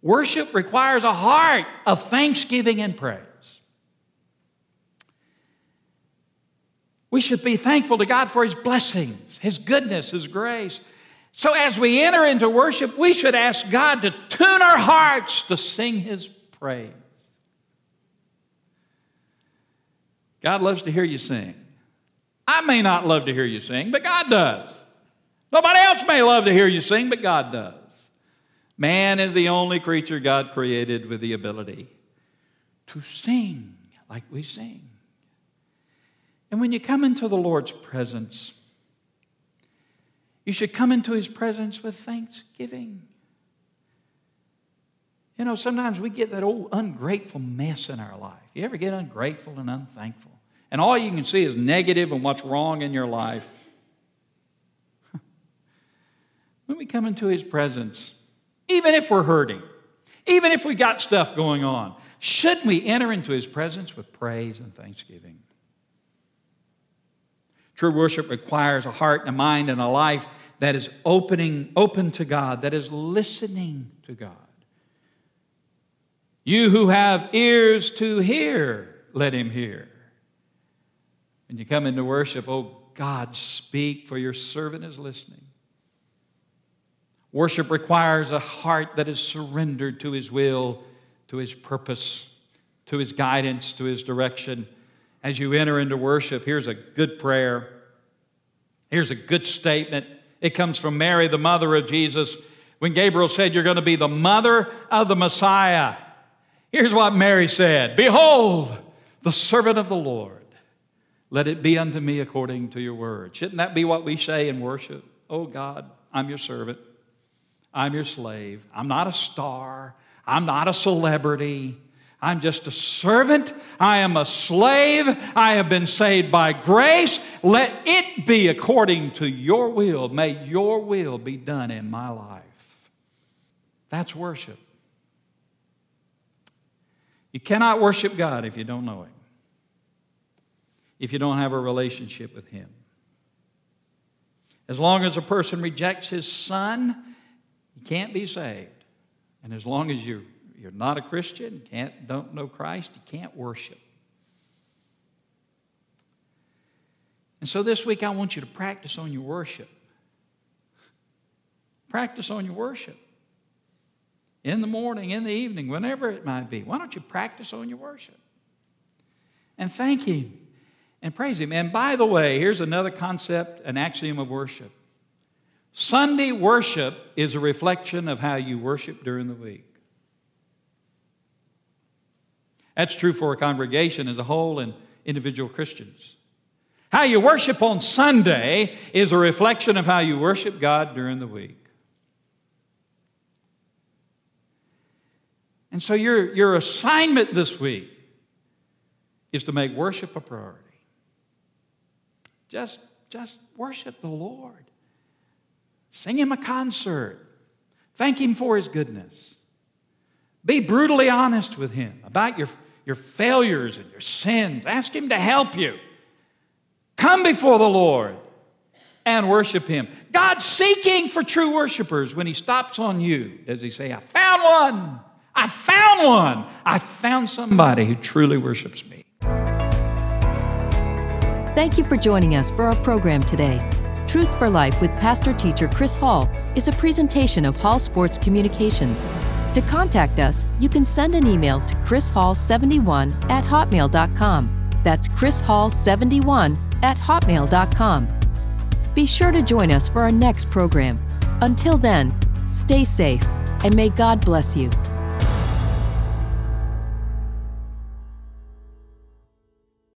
worship 0.03 0.55
requires 0.55 1.05
a 1.05 1.13
heart 1.13 1.67
of 1.87 2.03
thanksgiving 2.03 2.81
and 2.81 2.97
praise. 2.97 3.21
We 7.11 7.21
should 7.21 7.45
be 7.45 7.57
thankful 7.57 7.99
to 7.99 8.07
God 8.07 8.31
for 8.31 8.43
His 8.43 8.55
blessings, 8.55 9.39
His 9.39 9.59
goodness, 9.59 10.11
His 10.11 10.27
grace. 10.27 10.81
So, 11.35 11.55
as 11.55 11.79
we 11.79 12.03
enter 12.03 12.25
into 12.25 12.49
worship, 12.49 12.99
we 12.99 13.13
should 13.13 13.35
ask 13.35 13.71
God 13.71 14.03
to 14.03 14.15
tune 14.29 14.63
our 14.63 14.79
hearts 14.79 15.47
to 15.49 15.57
sing 15.57 15.99
His 15.99 16.27
praise. 16.27 16.91
God 20.43 20.63
loves 20.63 20.83
to 20.83 20.91
hear 20.91 21.05
you 21.05 21.19
sing. 21.19 21.55
I 22.47 22.61
may 22.63 22.83
not 22.83 23.07
love 23.07 23.27
to 23.27 23.35
hear 23.35 23.45
you 23.45 23.61
sing, 23.61 23.91
but 23.91 24.03
God 24.03 24.29
does. 24.29 24.83
Nobody 25.53 25.79
else 25.79 26.03
may 26.07 26.23
love 26.23 26.45
to 26.47 26.53
hear 26.53 26.67
you 26.67 26.81
sing, 26.81 27.09
but 27.09 27.23
God 27.23 27.53
does. 27.53 27.75
Man 28.79 29.21
is 29.21 29.35
the 29.35 29.49
only 29.49 29.81
creature 29.81 30.19
God 30.19 30.53
created 30.53 31.07
with 31.07 31.21
the 31.21 31.35
ability 31.35 31.89
to 32.89 33.01
sing 33.01 33.77
like 34.09 34.25
we 34.31 34.43
sing. 34.43 34.89
And 36.51 36.61
when 36.61 36.73
you 36.73 36.81
come 36.81 37.05
into 37.05 37.29
the 37.29 37.37
Lord's 37.37 37.71
presence, 37.71 38.53
you 40.45 40.53
should 40.53 40.73
come 40.73 40.93
into 40.93 41.13
his 41.13 41.29
presence 41.29 41.83
with 41.83 41.97
thanksgiving. 41.97 43.03
You 45.39 45.45
know, 45.47 45.55
sometimes 45.55 45.99
we 45.99 46.11
get 46.11 46.31
that 46.33 46.43
old 46.43 46.69
ungrateful 46.73 47.41
mess 47.41 47.89
in 47.89 48.01
our 48.01 48.19
life. 48.19 48.35
You 48.55 48.65
ever 48.65 48.77
get 48.77 48.93
ungrateful 48.93 49.59
and 49.59 49.71
unthankful? 49.71 50.33
And 50.73 50.81
all 50.81 50.97
you 50.97 51.11
can 51.11 51.23
see 51.23 51.45
is 51.45 51.55
negative 51.55 52.13
and 52.13 52.25
what's 52.25 52.47
wrong 52.47 52.81
in 52.81 52.95
your 52.95 53.07
life. 53.07 53.63
when 56.67 56.79
we 56.79 56.87
come 56.87 57.05
into 57.05 57.27
His 57.27 57.45
presence, 57.45 58.15
even 58.69 58.95
if 58.95 59.11
we're 59.11 59.23
hurting, 59.23 59.61
even 60.27 60.51
if 60.51 60.65
we 60.65 60.75
got 60.75 61.03
stuff 61.03 61.37
going 61.37 61.63
on, 61.63 61.95
shouldn't 62.21 62.65
we 62.65 62.87
enter 62.87 63.13
into 63.13 63.33
His 63.33 63.47
presence 63.47 63.95
with 63.99 64.15
praise 64.15 64.61
and 64.61 64.73
thanksgiving? 64.73 65.41
True 67.77 67.93
worship 67.93 68.31
requires 68.31 68.87
a 68.87 68.91
heart 68.91 69.21
and 69.21 69.29
a 69.29 69.33
mind 69.33 69.69
and 69.69 69.79
a 69.79 69.89
life 69.89 70.27
that 70.61 70.75
is 70.75 70.89
opening, 71.05 71.71
open 71.77 72.11
to 72.13 72.25
God, 72.25 72.63
that 72.63 72.73
is 72.73 72.91
listening 72.91 73.91
to 74.05 74.13
God. 74.13 74.31
You 76.45 76.71
who 76.71 76.89
have 76.89 77.29
ears 77.35 77.91
to 77.97 78.21
hear, 78.21 79.03
let 79.13 79.35
him 79.35 79.51
hear. 79.51 79.91
When 81.53 81.59
you 81.59 81.67
come 81.67 81.85
into 81.85 82.03
worship, 82.03 82.49
oh 82.49 82.79
God, 82.95 83.37
speak, 83.37 84.09
for 84.09 84.17
your 84.17 84.33
servant 84.33 84.87
is 84.87 84.99
listening. 84.99 85.45
Worship 87.31 87.71
requires 87.71 88.31
a 88.31 88.39
heart 88.39 88.97
that 88.97 89.07
is 89.07 89.21
surrendered 89.21 90.01
to 90.01 90.13
his 90.13 90.33
will, 90.33 90.83
to 91.29 91.37
his 91.37 91.53
purpose, 91.53 92.35
to 92.87 92.97
his 92.97 93.13
guidance, 93.13 93.75
to 93.75 93.85
his 93.85 94.03
direction. 94.03 94.67
As 95.23 95.39
you 95.39 95.53
enter 95.53 95.79
into 95.79 95.95
worship, 95.95 96.47
here's 96.47 96.67
a 96.67 96.73
good 96.73 97.19
prayer. 97.19 97.69
Here's 98.91 99.11
a 99.11 99.15
good 99.15 99.47
statement. 99.47 100.07
It 100.41 100.55
comes 100.55 100.79
from 100.79 100.97
Mary, 100.97 101.29
the 101.29 101.37
mother 101.37 101.75
of 101.75 101.87
Jesus, 101.87 102.39
when 102.79 102.95
Gabriel 102.95 103.29
said, 103.29 103.53
You're 103.53 103.63
going 103.63 103.77
to 103.77 103.83
be 103.83 103.97
the 103.97 104.09
mother 104.09 104.73
of 104.91 105.07
the 105.07 105.17
Messiah. 105.17 105.97
Here's 106.71 106.95
what 106.95 107.15
Mary 107.15 107.47
said 107.47 107.95
Behold, 107.95 108.75
the 109.21 109.33
servant 109.33 109.77
of 109.77 109.91
the 109.91 109.97
Lord. 109.97 110.42
Let 111.33 111.47
it 111.47 111.63
be 111.63 111.79
unto 111.79 111.99
me 111.99 112.21
according 112.21 112.69
to 112.73 112.81
your 112.81 112.93
word. 112.93 113.35
Shouldn't 113.35 113.57
that 113.57 113.75
be 113.75 113.87
what 113.87 114.05
we 114.05 114.19
say 114.19 114.51
in 114.51 114.61
worship? 114.61 115.03
Oh 115.31 115.47
God, 115.47 115.91
I'm 116.13 116.29
your 116.29 116.37
servant. 116.37 116.79
I'm 117.73 117.95
your 117.95 118.05
slave. 118.05 118.67
I'm 118.75 118.87
not 118.87 119.07
a 119.07 119.15
star. 119.15 119.95
I'm 120.27 120.45
not 120.45 120.69
a 120.69 120.75
celebrity. 120.75 121.79
I'm 122.21 122.41
just 122.41 122.67
a 122.67 122.71
servant. 122.71 123.51
I 123.81 123.99
am 123.99 124.19
a 124.19 124.27
slave. 124.27 125.09
I 125.35 125.55
have 125.55 125.71
been 125.71 125.87
saved 125.87 126.31
by 126.31 126.53
grace. 126.53 127.43
Let 127.43 127.73
it 127.87 128.27
be 128.27 128.49
according 128.49 129.13
to 129.13 129.27
your 129.27 129.71
will. 129.71 130.11
May 130.11 130.45
your 130.45 130.81
will 130.81 131.17
be 131.17 131.39
done 131.39 131.71
in 131.71 131.91
my 131.91 132.11
life. 132.11 132.91
That's 133.89 134.15
worship. 134.15 134.59
You 137.33 137.41
cannot 137.41 137.81
worship 137.81 138.19
God 138.19 138.45
if 138.45 138.59
you 138.59 138.65
don't 138.65 138.85
know 138.85 139.05
Him, 139.05 139.13
if 141.03 141.13
you 141.13 141.19
don't 141.19 141.39
have 141.39 141.53
a 141.53 141.59
relationship 141.59 142.33
with 142.33 142.47
Him. 142.47 142.69
As 144.69 144.79
long 144.79 145.05
as 145.05 145.17
a 145.17 145.21
person 145.21 145.61
rejects 145.61 146.07
His 146.07 146.31
Son, 146.31 147.17
he 147.75 147.81
can't 147.81 148.15
be 148.15 148.25
saved. 148.25 148.71
And 149.43 149.53
as 149.53 149.67
long 149.67 149.91
as 149.91 150.07
you're, 150.07 150.23
you're 150.57 150.71
not 150.71 150.99
a 150.99 151.03
Christian, 151.03 151.61
can't, 151.69 152.07
don't 152.07 152.35
know 152.35 152.47
Christ, 152.47 152.93
you 152.95 153.19
can't 153.19 153.37
worship. 153.37 153.81
And 157.41 157.51
so 157.51 157.65
this 157.65 157.85
week 157.85 158.05
I 158.05 158.11
want 158.11 158.37
you 158.37 158.41
to 158.41 158.47
practice 158.47 158.97
on 158.97 159.13
your 159.13 159.23
worship. 159.23 159.69
Practice 161.89 162.31
on 162.31 162.45
your 162.45 162.55
worship 162.55 162.97
in 164.45 164.61
the 164.61 164.69
morning, 164.69 165.11
in 165.11 165.25
the 165.25 165.33
evening, 165.33 165.67
whenever 165.67 166.11
it 166.11 166.25
might 166.25 166.49
be. 166.49 166.63
Why 166.63 166.79
don't 166.79 166.95
you 166.95 167.01
practice 167.01 167.53
on 167.53 167.69
your 167.69 167.79
worship? 167.79 168.19
And 169.59 169.71
thank 169.71 170.05
Him 170.05 170.39
and 171.03 171.15
praise 171.15 171.41
Him. 171.41 171.53
And 171.53 171.73
by 171.73 171.97
the 171.97 172.07
way, 172.07 172.39
here's 172.39 172.61
another 172.61 172.91
concept, 172.91 173.67
an 173.67 173.77
axiom 173.77 174.19
of 174.19 174.31
worship 174.31 174.71
Sunday 175.73 176.33
worship 176.33 176.95
is 177.17 177.35
a 177.35 177.41
reflection 177.41 178.09
of 178.09 178.21
how 178.21 178.37
you 178.37 178.59
worship 178.59 179.05
during 179.05 179.29
the 179.29 179.35
week. 179.35 179.65
That's 182.77 182.95
true 182.95 183.13
for 183.13 183.33
a 183.33 183.37
congregation 183.37 184.09
as 184.09 184.19
a 184.19 184.23
whole 184.23 184.59
and 184.59 184.75
individual 185.05 185.49
Christians. 185.49 186.17
How 186.91 187.05
you 187.05 187.21
worship 187.21 187.63
on 187.63 187.81
Sunday 187.81 188.77
is 188.93 189.13
a 189.13 189.17
reflection 189.17 189.79
of 189.79 189.87
how 189.87 190.01
you 190.01 190.19
worship 190.19 190.61
God 190.61 190.95
during 190.95 191.21
the 191.21 191.27
week. 191.27 191.59
And 195.71 195.83
so 195.83 195.95
your, 195.95 196.35
your 196.35 196.55
assignment 196.55 197.33
this 197.33 197.59
week 197.59 197.91
is 199.33 199.45
to 199.45 199.53
make 199.53 199.73
worship 199.73 200.15
a 200.15 200.21
priority. 200.21 200.62
Just, 202.53 202.81
just 203.09 203.39
worship 203.57 204.03
the 204.03 204.09
Lord. 204.09 204.67
Sing 205.91 206.19
him 206.19 206.33
a 206.33 206.37
concert. 206.37 207.19
Thank 207.95 208.21
him 208.21 208.35
for 208.35 208.57
his 208.57 208.69
goodness. 208.69 209.37
Be 210.45 210.61
brutally 210.61 211.09
honest 211.09 211.57
with 211.57 211.73
him 211.73 212.03
about 212.05 212.37
your, 212.37 212.49
your 212.85 212.95
failures 212.95 213.79
and 213.79 213.91
your 213.91 214.03
sins. 214.03 214.67
Ask 214.67 214.95
him 214.95 215.09
to 215.09 215.19
help 215.19 215.57
you. 215.57 215.79
Come 216.97 217.23
before 217.23 217.59
the 217.59 217.69
Lord 217.69 218.19
and 219.07 219.31
worship 219.31 219.67
him. 219.67 219.89
God's 220.13 220.45
seeking 220.45 221.09
for 221.09 221.23
true 221.23 221.55
worshipers. 221.55 222.15
When 222.15 222.27
he 222.27 222.35
stops 222.35 222.79
on 222.79 223.01
you, 223.01 223.39
does 223.47 223.63
he 223.63 223.71
say, 223.71 223.95
I 223.95 224.01
found 224.01 224.43
one? 224.43 225.01
I 225.35 225.49
found 225.49 226.07
one. 226.07 226.53
I 226.67 226.79
found 226.79 227.31
somebody 227.31 227.87
who 227.87 227.95
truly 227.95 228.37
worships 228.37 228.87
me. 228.91 228.92
Thank 231.55 231.77
you 231.77 231.85
for 231.85 231.99
joining 231.99 232.35
us 232.35 232.51
for 232.51 232.65
our 232.65 232.77
program 232.77 233.23
today. 233.23 233.61
Truths 234.09 234.35
for 234.35 234.49
Life 234.49 234.81
with 234.81 234.91
pastor 234.93 235.35
teacher 235.35 235.69
Chris 235.69 235.97
Hall 235.97 236.27
is 236.57 236.69
a 236.69 236.73
presentation 236.73 237.45
of 237.45 237.57
Hall 237.57 237.79
Sports 237.79 238.17
Communications. 238.17 239.11
To 239.53 239.61
contact 239.69 240.19
us, 240.19 240.47
you 240.61 240.71
can 240.71 240.87
send 240.87 241.15
an 241.15 241.27
email 241.27 241.61
to 241.67 241.75
chrishall71 241.77 243.31
at 243.31 243.45
hotmail.com. 243.45 244.71
That's 244.83 245.09
chrishall71 245.09 246.83
at 246.83 246.97
hotmail.com. 246.97 248.09
Be 248.95 249.05
sure 249.05 249.31
to 249.31 249.43
join 249.43 249.71
us 249.71 249.91
for 249.91 250.01
our 250.01 250.13
next 250.13 250.49
program. 250.49 250.99
Until 251.43 251.77
then, 251.77 252.15
stay 252.51 252.85
safe 252.87 253.23
and 253.63 253.77
may 253.77 253.91
God 253.91 254.25
bless 254.25 254.57
you. 254.57 254.71